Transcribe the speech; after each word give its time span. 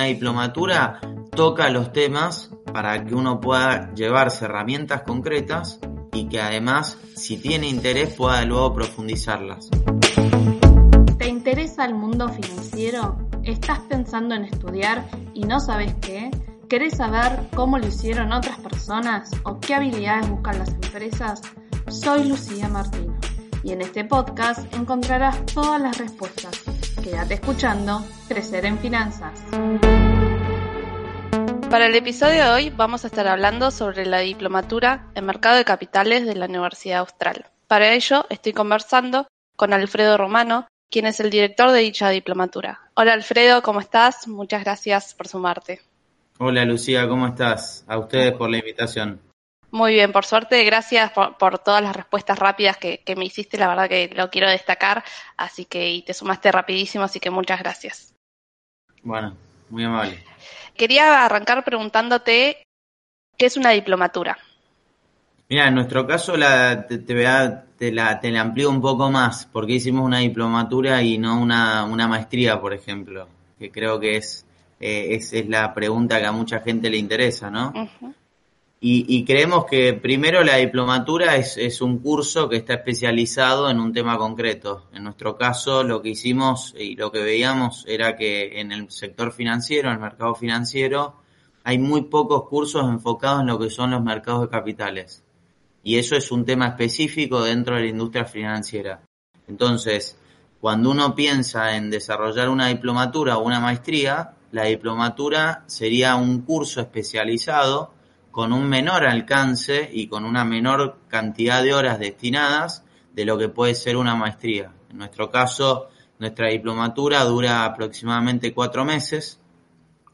una 0.00 0.06
diplomatura 0.06 0.98
toca 1.36 1.68
los 1.68 1.92
temas 1.92 2.50
para 2.72 3.04
que 3.04 3.14
uno 3.14 3.38
pueda 3.38 3.92
llevarse 3.92 4.46
herramientas 4.46 5.02
concretas 5.02 5.78
y 6.14 6.26
que 6.26 6.40
además, 6.40 6.96
si 7.14 7.36
tiene 7.36 7.68
interés, 7.68 8.14
pueda 8.14 8.42
luego 8.46 8.72
profundizarlas. 8.72 9.68
¿Te 11.18 11.28
interesa 11.28 11.84
el 11.84 11.94
mundo 11.94 12.30
financiero? 12.30 13.18
¿Estás 13.44 13.80
pensando 13.80 14.34
en 14.34 14.46
estudiar 14.46 15.06
y 15.34 15.42
no 15.42 15.60
sabes 15.60 15.94
qué? 16.00 16.30
¿Querés 16.66 16.96
saber 16.96 17.38
cómo 17.54 17.76
lo 17.76 17.86
hicieron 17.86 18.32
otras 18.32 18.58
personas 18.58 19.30
o 19.42 19.60
qué 19.60 19.74
habilidades 19.74 20.30
buscan 20.30 20.60
las 20.60 20.70
empresas? 20.70 21.42
Soy 21.88 22.26
Lucía 22.26 22.70
Martino 22.70 23.18
y 23.62 23.72
en 23.72 23.82
este 23.82 24.06
podcast 24.06 24.72
encontrarás 24.74 25.44
todas 25.44 25.78
las 25.78 25.98
respuestas. 25.98 26.79
Quédate 27.02 27.34
escuchando 27.34 28.04
Crecer 28.28 28.66
en 28.66 28.78
Finanzas. 28.78 29.42
Para 31.70 31.86
el 31.86 31.94
episodio 31.94 32.44
de 32.44 32.50
hoy 32.50 32.70
vamos 32.70 33.04
a 33.04 33.06
estar 33.06 33.26
hablando 33.26 33.70
sobre 33.70 34.04
la 34.04 34.18
diplomatura 34.18 35.06
en 35.14 35.24
mercado 35.24 35.56
de 35.56 35.64
capitales 35.64 36.26
de 36.26 36.34
la 36.34 36.44
Universidad 36.44 36.98
Austral. 36.98 37.46
Para 37.66 37.94
ello 37.94 38.26
estoy 38.28 38.52
conversando 38.52 39.26
con 39.56 39.72
Alfredo 39.72 40.18
Romano, 40.18 40.66
quien 40.90 41.06
es 41.06 41.20
el 41.20 41.30
director 41.30 41.70
de 41.70 41.80
dicha 41.80 42.10
diplomatura. 42.10 42.80
Hola 42.94 43.14
Alfredo, 43.14 43.62
¿cómo 43.62 43.80
estás? 43.80 44.28
Muchas 44.28 44.62
gracias 44.62 45.14
por 45.14 45.26
sumarte. 45.26 45.80
Hola 46.38 46.66
Lucía, 46.66 47.08
¿cómo 47.08 47.28
estás? 47.28 47.82
A 47.86 47.98
ustedes 47.98 48.32
por 48.32 48.50
la 48.50 48.58
invitación. 48.58 49.29
Muy 49.72 49.92
bien, 49.92 50.10
por 50.10 50.24
suerte, 50.24 50.64
gracias 50.64 51.12
por, 51.12 51.58
todas 51.60 51.82
las 51.82 51.94
respuestas 51.94 52.38
rápidas 52.38 52.76
que, 52.76 53.02
me 53.16 53.24
hiciste, 53.24 53.56
la 53.56 53.68
verdad 53.68 53.88
que 53.88 54.10
lo 54.14 54.28
quiero 54.28 54.48
destacar, 54.48 55.04
así 55.36 55.64
que 55.64 55.90
y 55.90 56.02
te 56.02 56.12
sumaste 56.12 56.50
rapidísimo, 56.50 57.04
así 57.04 57.20
que 57.20 57.30
muchas 57.30 57.60
gracias. 57.60 58.14
Bueno, 59.02 59.36
muy 59.68 59.84
amable. 59.84 60.24
Quería 60.76 61.24
arrancar 61.24 61.64
preguntándote 61.64 62.64
qué 63.38 63.46
es 63.46 63.56
una 63.56 63.70
diplomatura. 63.70 64.38
Mira, 65.48 65.68
en 65.68 65.74
nuestro 65.74 66.06
caso 66.06 66.36
la, 66.36 66.86
te, 66.86 66.98
te, 66.98 67.14
te, 67.78 67.92
la, 67.92 68.20
te 68.20 68.30
la 68.30 68.40
amplío 68.40 68.70
un 68.70 68.80
poco 68.80 69.10
más, 69.10 69.46
porque 69.52 69.74
hicimos 69.74 70.04
una 70.04 70.18
diplomatura 70.18 71.02
y 71.02 71.18
no 71.18 71.40
una, 71.40 71.84
una 71.84 72.08
maestría, 72.08 72.60
por 72.60 72.72
ejemplo, 72.72 73.28
que 73.58 73.70
creo 73.70 74.00
que 74.00 74.16
es, 74.16 74.44
eh, 74.80 75.14
es, 75.14 75.32
es, 75.32 75.48
la 75.48 75.72
pregunta 75.74 76.18
que 76.20 76.26
a 76.26 76.32
mucha 76.32 76.60
gente 76.60 76.90
le 76.90 76.98
interesa, 76.98 77.50
¿no? 77.50 77.72
Y, 78.82 79.26
creemos 79.26 79.66
que 79.66 79.92
primero 79.92 80.42
la 80.42 80.56
diplomatura 80.56 81.36
es, 81.36 81.58
es, 81.58 81.82
un 81.82 81.98
curso 81.98 82.48
que 82.48 82.56
está 82.56 82.74
especializado 82.74 83.68
en 83.68 83.78
un 83.78 83.92
tema 83.92 84.16
concreto. 84.16 84.88
En 84.94 85.04
nuestro 85.04 85.36
caso 85.36 85.84
lo 85.84 86.00
que 86.00 86.08
hicimos 86.08 86.74
y 86.78 86.96
lo 86.96 87.12
que 87.12 87.20
veíamos 87.20 87.84
era 87.86 88.16
que 88.16 88.58
en 88.58 88.72
el 88.72 88.90
sector 88.90 89.32
financiero, 89.32 89.88
en 89.88 89.96
el 89.96 90.00
mercado 90.00 90.34
financiero, 90.34 91.16
hay 91.62 91.78
muy 91.78 92.04
pocos 92.04 92.48
cursos 92.48 92.88
enfocados 92.88 93.42
en 93.42 93.48
lo 93.48 93.58
que 93.58 93.68
son 93.68 93.90
los 93.90 94.02
mercados 94.02 94.42
de 94.42 94.48
capitales. 94.48 95.24
Y 95.82 95.98
eso 95.98 96.16
es 96.16 96.32
un 96.32 96.46
tema 96.46 96.68
específico 96.68 97.42
dentro 97.42 97.76
de 97.76 97.82
la 97.82 97.88
industria 97.88 98.24
financiera. 98.24 99.02
Entonces, 99.46 100.16
cuando 100.58 100.90
uno 100.90 101.14
piensa 101.14 101.76
en 101.76 101.90
desarrollar 101.90 102.48
una 102.48 102.68
diplomatura 102.68 103.36
o 103.36 103.44
una 103.44 103.60
maestría, 103.60 104.36
la 104.52 104.64
diplomatura 104.64 105.64
sería 105.66 106.16
un 106.16 106.40
curso 106.42 106.80
especializado 106.80 107.92
con 108.30 108.52
un 108.52 108.68
menor 108.68 109.04
alcance 109.04 109.88
y 109.92 110.06
con 110.06 110.24
una 110.24 110.44
menor 110.44 110.98
cantidad 111.08 111.62
de 111.62 111.74
horas 111.74 111.98
destinadas 111.98 112.84
de 113.12 113.24
lo 113.24 113.36
que 113.38 113.48
puede 113.48 113.74
ser 113.74 113.96
una 113.96 114.14
maestría. 114.14 114.72
En 114.88 114.98
nuestro 114.98 115.30
caso, 115.30 115.88
nuestra 116.18 116.48
diplomatura 116.48 117.24
dura 117.24 117.64
aproximadamente 117.64 118.52
cuatro 118.54 118.84
meses 118.84 119.40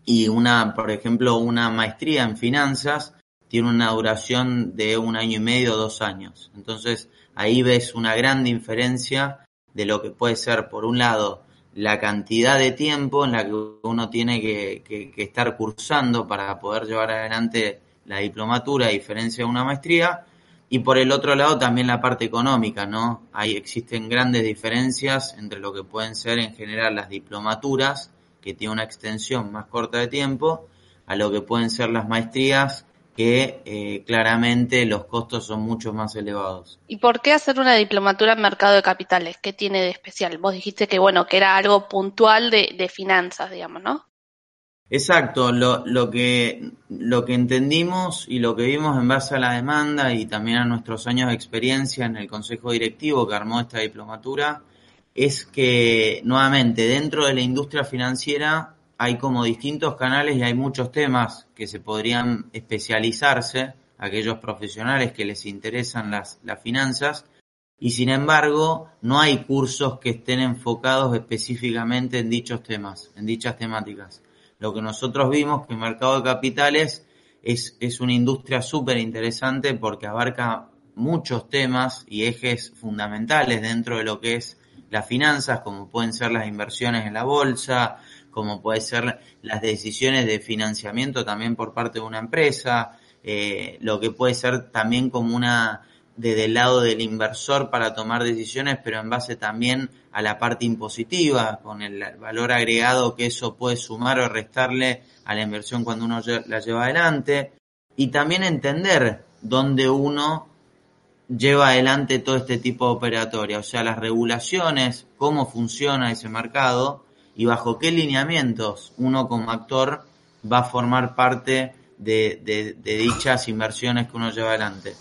y 0.04 0.28
una, 0.28 0.72
por 0.74 0.90
ejemplo, 0.90 1.36
una 1.36 1.68
maestría 1.68 2.22
en 2.22 2.36
finanzas 2.36 3.14
tiene 3.48 3.68
una 3.68 3.90
duración 3.90 4.74
de 4.76 4.96
un 4.96 5.16
año 5.16 5.36
y 5.36 5.40
medio, 5.40 5.76
dos 5.76 6.02
años. 6.02 6.50
Entonces, 6.54 7.08
ahí 7.34 7.62
ves 7.62 7.94
una 7.94 8.14
gran 8.14 8.44
diferencia 8.44 9.40
de 9.74 9.84
lo 9.84 10.00
que 10.02 10.10
puede 10.10 10.36
ser, 10.36 10.68
por 10.68 10.84
un 10.84 10.98
lado, 10.98 11.42
la 11.74 12.00
cantidad 12.00 12.58
de 12.58 12.72
tiempo 12.72 13.24
en 13.24 13.32
la 13.32 13.44
que 13.44 13.52
uno 13.82 14.08
tiene 14.08 14.40
que, 14.40 14.82
que 14.84 15.22
estar 15.22 15.56
cursando 15.56 16.26
para 16.26 16.58
poder 16.58 16.84
llevar 16.84 17.10
adelante 17.10 17.82
la 18.06 18.18
diplomatura 18.18 18.86
a 18.86 18.90
diferencia 18.90 19.44
de 19.44 19.50
una 19.50 19.64
maestría, 19.64 20.24
y 20.68 20.80
por 20.80 20.98
el 20.98 21.12
otro 21.12 21.34
lado 21.34 21.58
también 21.58 21.86
la 21.86 22.00
parte 22.00 22.24
económica, 22.24 22.86
¿no? 22.86 23.22
Ahí 23.32 23.56
existen 23.56 24.08
grandes 24.08 24.42
diferencias 24.42 25.36
entre 25.38 25.60
lo 25.60 25.72
que 25.72 25.84
pueden 25.84 26.16
ser 26.16 26.38
en 26.38 26.54
general 26.54 26.96
las 26.96 27.08
diplomaturas, 27.08 28.10
que 28.40 28.54
tienen 28.54 28.74
una 28.74 28.84
extensión 28.84 29.52
más 29.52 29.66
corta 29.66 29.98
de 29.98 30.08
tiempo, 30.08 30.66
a 31.06 31.14
lo 31.14 31.30
que 31.30 31.40
pueden 31.40 31.70
ser 31.70 31.90
las 31.90 32.08
maestrías, 32.08 32.84
que 33.16 33.62
eh, 33.64 34.04
claramente 34.06 34.84
los 34.84 35.06
costos 35.06 35.46
son 35.46 35.62
mucho 35.62 35.92
más 35.92 36.14
elevados. 36.16 36.78
¿Y 36.86 36.98
por 36.98 37.22
qué 37.22 37.32
hacer 37.32 37.58
una 37.58 37.74
diplomatura 37.74 38.34
en 38.34 38.42
mercado 38.42 38.74
de 38.74 38.82
capitales? 38.82 39.38
¿Qué 39.40 39.52
tiene 39.52 39.80
de 39.80 39.90
especial? 39.90 40.36
Vos 40.38 40.52
dijiste 40.52 40.86
que, 40.86 40.98
bueno, 40.98 41.26
que 41.26 41.38
era 41.38 41.56
algo 41.56 41.88
puntual 41.88 42.50
de, 42.50 42.74
de 42.76 42.88
finanzas, 42.88 43.50
digamos, 43.50 43.82
¿no? 43.82 44.04
Exacto, 44.88 45.50
lo, 45.50 45.84
lo, 45.84 46.10
que, 46.10 46.70
lo 46.88 47.24
que 47.24 47.34
entendimos 47.34 48.24
y 48.28 48.38
lo 48.38 48.54
que 48.54 48.62
vimos 48.66 48.96
en 48.96 49.08
base 49.08 49.34
a 49.34 49.40
la 49.40 49.54
demanda 49.54 50.12
y 50.12 50.26
también 50.26 50.58
a 50.58 50.64
nuestros 50.64 51.08
años 51.08 51.28
de 51.28 51.34
experiencia 51.34 52.06
en 52.06 52.16
el 52.16 52.28
Consejo 52.28 52.70
Directivo 52.70 53.26
que 53.26 53.34
armó 53.34 53.60
esta 53.60 53.80
diplomatura 53.80 54.62
es 55.12 55.44
que 55.44 56.20
nuevamente 56.24 56.86
dentro 56.86 57.26
de 57.26 57.34
la 57.34 57.40
industria 57.40 57.82
financiera 57.82 58.76
hay 58.96 59.18
como 59.18 59.42
distintos 59.42 59.96
canales 59.96 60.36
y 60.36 60.42
hay 60.42 60.54
muchos 60.54 60.92
temas 60.92 61.48
que 61.56 61.66
se 61.66 61.80
podrían 61.80 62.48
especializarse, 62.52 63.74
aquellos 63.98 64.38
profesionales 64.38 65.12
que 65.12 65.24
les 65.24 65.46
interesan 65.46 66.12
las, 66.12 66.38
las 66.44 66.62
finanzas, 66.62 67.24
y 67.78 67.90
sin 67.90 68.08
embargo 68.08 68.88
no 69.02 69.20
hay 69.20 69.38
cursos 69.44 69.98
que 69.98 70.10
estén 70.10 70.40
enfocados 70.40 71.14
específicamente 71.14 72.20
en 72.20 72.30
dichos 72.30 72.62
temas, 72.62 73.10
en 73.16 73.26
dichas 73.26 73.56
temáticas. 73.56 74.22
Lo 74.58 74.72
que 74.72 74.82
nosotros 74.82 75.30
vimos 75.30 75.66
que 75.66 75.74
el 75.74 75.80
mercado 75.80 76.18
de 76.18 76.24
capitales 76.24 77.06
es, 77.42 77.76
es 77.80 78.00
una 78.00 78.12
industria 78.12 78.62
súper 78.62 78.98
interesante 78.98 79.74
porque 79.74 80.06
abarca 80.06 80.70
muchos 80.94 81.48
temas 81.48 82.04
y 82.08 82.24
ejes 82.24 82.72
fundamentales 82.74 83.60
dentro 83.60 83.98
de 83.98 84.04
lo 84.04 84.20
que 84.20 84.36
es 84.36 84.58
las 84.90 85.06
finanzas, 85.06 85.60
como 85.60 85.90
pueden 85.90 86.12
ser 86.12 86.32
las 86.32 86.46
inversiones 86.46 87.06
en 87.06 87.14
la 87.14 87.24
bolsa, 87.24 87.98
como 88.30 88.62
pueden 88.62 88.82
ser 88.82 89.20
las 89.42 89.60
decisiones 89.60 90.26
de 90.26 90.40
financiamiento 90.40 91.24
también 91.24 91.56
por 91.56 91.74
parte 91.74 91.98
de 91.98 92.04
una 92.04 92.18
empresa, 92.18 92.98
eh, 93.22 93.78
lo 93.80 94.00
que 94.00 94.10
puede 94.10 94.34
ser 94.34 94.70
también 94.70 95.10
como 95.10 95.34
una 95.36 95.82
desde 96.16 96.46
el 96.46 96.54
lado 96.54 96.80
del 96.80 97.00
inversor 97.00 97.70
para 97.70 97.94
tomar 97.94 98.24
decisiones, 98.24 98.78
pero 98.82 99.00
en 99.00 99.10
base 99.10 99.36
también 99.36 99.90
a 100.12 100.22
la 100.22 100.38
parte 100.38 100.64
impositiva, 100.64 101.60
con 101.62 101.82
el 101.82 102.02
valor 102.18 102.52
agregado 102.52 103.14
que 103.14 103.26
eso 103.26 103.54
puede 103.54 103.76
sumar 103.76 104.18
o 104.20 104.28
restarle 104.28 105.02
a 105.24 105.34
la 105.34 105.42
inversión 105.42 105.84
cuando 105.84 106.06
uno 106.06 106.20
la 106.46 106.60
lleva 106.60 106.84
adelante. 106.84 107.52
Y 107.96 108.08
también 108.08 108.42
entender 108.42 109.24
dónde 109.42 109.88
uno 109.90 110.48
lleva 111.28 111.68
adelante 111.68 112.18
todo 112.18 112.36
este 112.36 112.58
tipo 112.58 112.86
de 112.86 112.92
operatoria, 112.92 113.58
o 113.58 113.62
sea, 113.62 113.84
las 113.84 113.98
regulaciones, 113.98 115.06
cómo 115.18 115.50
funciona 115.50 116.12
ese 116.12 116.28
mercado 116.28 117.04
y 117.34 117.44
bajo 117.44 117.78
qué 117.78 117.90
lineamientos 117.90 118.92
uno 118.96 119.28
como 119.28 119.50
actor 119.50 120.06
va 120.50 120.58
a 120.58 120.64
formar 120.64 121.14
parte 121.14 121.74
de, 121.98 122.40
de 122.44 122.96
dichas 122.96 123.48
inversiones 123.48 124.08
que 124.08 124.16
uno 124.16 124.30
lleva 124.30 124.50
adelante. 124.50 124.94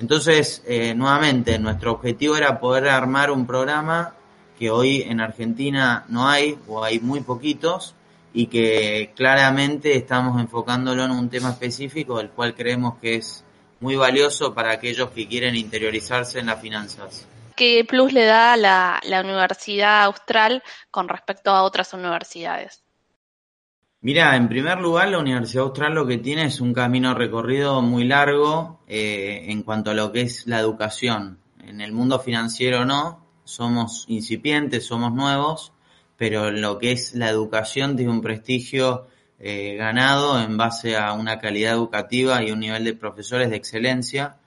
Entonces, 0.00 0.62
eh, 0.66 0.94
nuevamente, 0.94 1.58
nuestro 1.58 1.92
objetivo 1.92 2.34
era 2.34 2.58
poder 2.58 2.88
armar 2.88 3.30
un 3.30 3.46
programa 3.46 4.14
que 4.58 4.70
hoy 4.70 5.02
en 5.02 5.20
Argentina 5.20 6.04
no 6.08 6.26
hay 6.26 6.58
o 6.66 6.82
hay 6.82 7.00
muy 7.00 7.20
poquitos 7.20 7.94
y 8.32 8.46
que 8.46 9.12
claramente 9.14 9.96
estamos 9.96 10.40
enfocándolo 10.40 11.04
en 11.04 11.10
un 11.10 11.28
tema 11.28 11.50
específico 11.50 12.16
del 12.16 12.30
cual 12.30 12.54
creemos 12.54 12.94
que 12.98 13.16
es 13.16 13.44
muy 13.80 13.96
valioso 13.96 14.54
para 14.54 14.72
aquellos 14.72 15.10
que 15.10 15.28
quieren 15.28 15.54
interiorizarse 15.54 16.38
en 16.38 16.46
las 16.46 16.60
finanzas. 16.60 17.26
¿Qué 17.54 17.84
plus 17.86 18.12
le 18.14 18.24
da 18.24 18.56
la 18.56 19.20
Universidad 19.22 20.04
Austral 20.04 20.62
con 20.90 21.08
respecto 21.08 21.50
a 21.50 21.62
otras 21.62 21.92
universidades? 21.92 22.82
Mira, 24.02 24.34
en 24.34 24.48
primer 24.48 24.80
lugar, 24.80 25.08
la 25.08 25.18
Universidad 25.18 25.64
Austral 25.64 25.94
lo 25.94 26.06
que 26.06 26.16
tiene 26.16 26.46
es 26.46 26.62
un 26.62 26.72
camino 26.72 27.12
recorrido 27.12 27.82
muy 27.82 28.04
largo 28.04 28.80
eh, 28.88 29.44
en 29.48 29.62
cuanto 29.62 29.90
a 29.90 29.94
lo 29.94 30.10
que 30.10 30.22
es 30.22 30.46
la 30.46 30.58
educación. 30.58 31.38
En 31.62 31.82
el 31.82 31.92
mundo 31.92 32.18
financiero 32.18 32.86
no, 32.86 33.26
somos 33.44 34.06
incipientes, 34.08 34.86
somos 34.86 35.12
nuevos, 35.12 35.74
pero 36.16 36.50
lo 36.50 36.78
que 36.78 36.92
es 36.92 37.14
la 37.14 37.28
educación 37.28 37.94
tiene 37.94 38.10
un 38.10 38.22
prestigio 38.22 39.06
eh, 39.38 39.74
ganado 39.76 40.40
en 40.40 40.56
base 40.56 40.96
a 40.96 41.12
una 41.12 41.38
calidad 41.38 41.74
educativa 41.74 42.42
y 42.42 42.52
un 42.52 42.60
nivel 42.60 42.84
de 42.84 42.94
profesores 42.94 43.50
de 43.50 43.56
excelencia. 43.56 44.38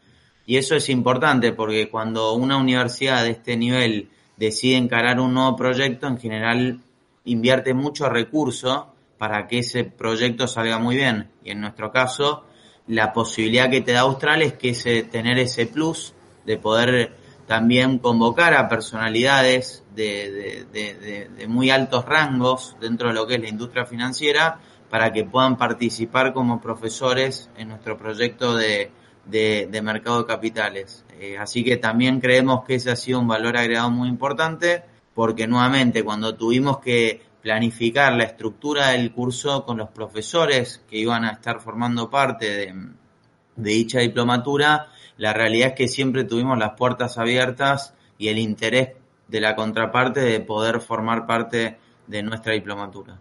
Y 0.47 0.57
eso 0.57 0.75
es 0.75 0.89
importante 0.89 1.53
porque 1.53 1.89
cuando 1.89 2.33
una 2.33 2.57
universidad 2.57 3.23
de 3.23 3.29
este 3.29 3.55
nivel 3.55 4.09
decide 4.35 4.77
encarar 4.77 5.19
un 5.19 5.35
nuevo 5.35 5.55
proyecto, 5.55 6.07
en 6.07 6.17
general 6.17 6.79
invierte 7.23 7.75
mucho 7.75 8.09
recurso 8.09 8.92
para 9.23 9.47
que 9.47 9.59
ese 9.59 9.85
proyecto 9.85 10.47
salga 10.47 10.79
muy 10.79 10.97
bien. 10.97 11.29
Y 11.45 11.51
en 11.51 11.61
nuestro 11.61 11.93
caso, 11.93 12.43
la 12.87 13.13
posibilidad 13.13 13.69
que 13.69 13.79
te 13.79 13.93
da 13.93 14.01
Austral 14.01 14.41
es 14.41 14.51
que 14.51 14.73
tener 15.09 15.39
ese 15.39 15.65
plus 15.65 16.13
de 16.45 16.57
poder 16.57 17.15
también 17.47 17.99
convocar 17.99 18.53
a 18.53 18.67
personalidades 18.67 19.85
de, 19.95 20.67
de, 20.73 21.47
muy 21.47 21.69
altos 21.69 22.03
rangos 22.03 22.75
dentro 22.81 23.07
de 23.07 23.13
lo 23.13 23.25
que 23.25 23.35
es 23.35 23.39
la 23.39 23.47
industria 23.47 23.85
financiera 23.85 24.59
para 24.89 25.13
que 25.13 25.23
puedan 25.23 25.55
participar 25.55 26.33
como 26.33 26.59
profesores 26.59 27.49
en 27.55 27.69
nuestro 27.69 27.97
proyecto 27.97 28.57
de, 28.57 28.91
mercado 29.81 30.19
de 30.19 30.25
capitales. 30.25 31.05
Eh, 31.17 31.37
así 31.37 31.63
que 31.63 31.77
también 31.77 32.19
creemos 32.19 32.65
que 32.65 32.75
ese 32.75 32.91
ha 32.91 32.97
sido 32.97 33.21
un 33.21 33.27
valor 33.29 33.55
agregado 33.55 33.89
muy 33.89 34.09
importante 34.09 34.83
porque 35.13 35.47
nuevamente 35.47 36.03
cuando 36.03 36.35
tuvimos 36.35 36.79
que 36.79 37.31
planificar 37.43 38.13
la 38.13 38.23
estructura 38.23 38.89
del 38.91 39.11
curso 39.11 39.65
con 39.65 39.77
los 39.77 39.89
profesores 39.89 40.81
que 40.89 40.97
iban 40.97 41.25
a 41.25 41.33
estar 41.33 41.59
formando 41.59 42.09
parte 42.09 42.49
de, 42.49 42.73
de 43.57 43.71
dicha 43.71 43.99
diplomatura, 43.99 44.87
la 45.17 45.33
realidad 45.33 45.69
es 45.69 45.75
que 45.75 45.87
siempre 45.89 46.23
tuvimos 46.23 46.57
las 46.57 46.71
puertas 46.71 47.17
abiertas 47.17 47.93
y 48.17 48.29
el 48.29 48.39
interés 48.39 48.91
de 49.27 49.41
la 49.41 49.57
contraparte 49.57 50.21
de 50.21 50.39
poder 50.39 50.79
formar 50.79 51.27
parte 51.27 51.77
de 52.07 52.23
nuestra 52.23 52.53
diplomatura. 52.53 53.19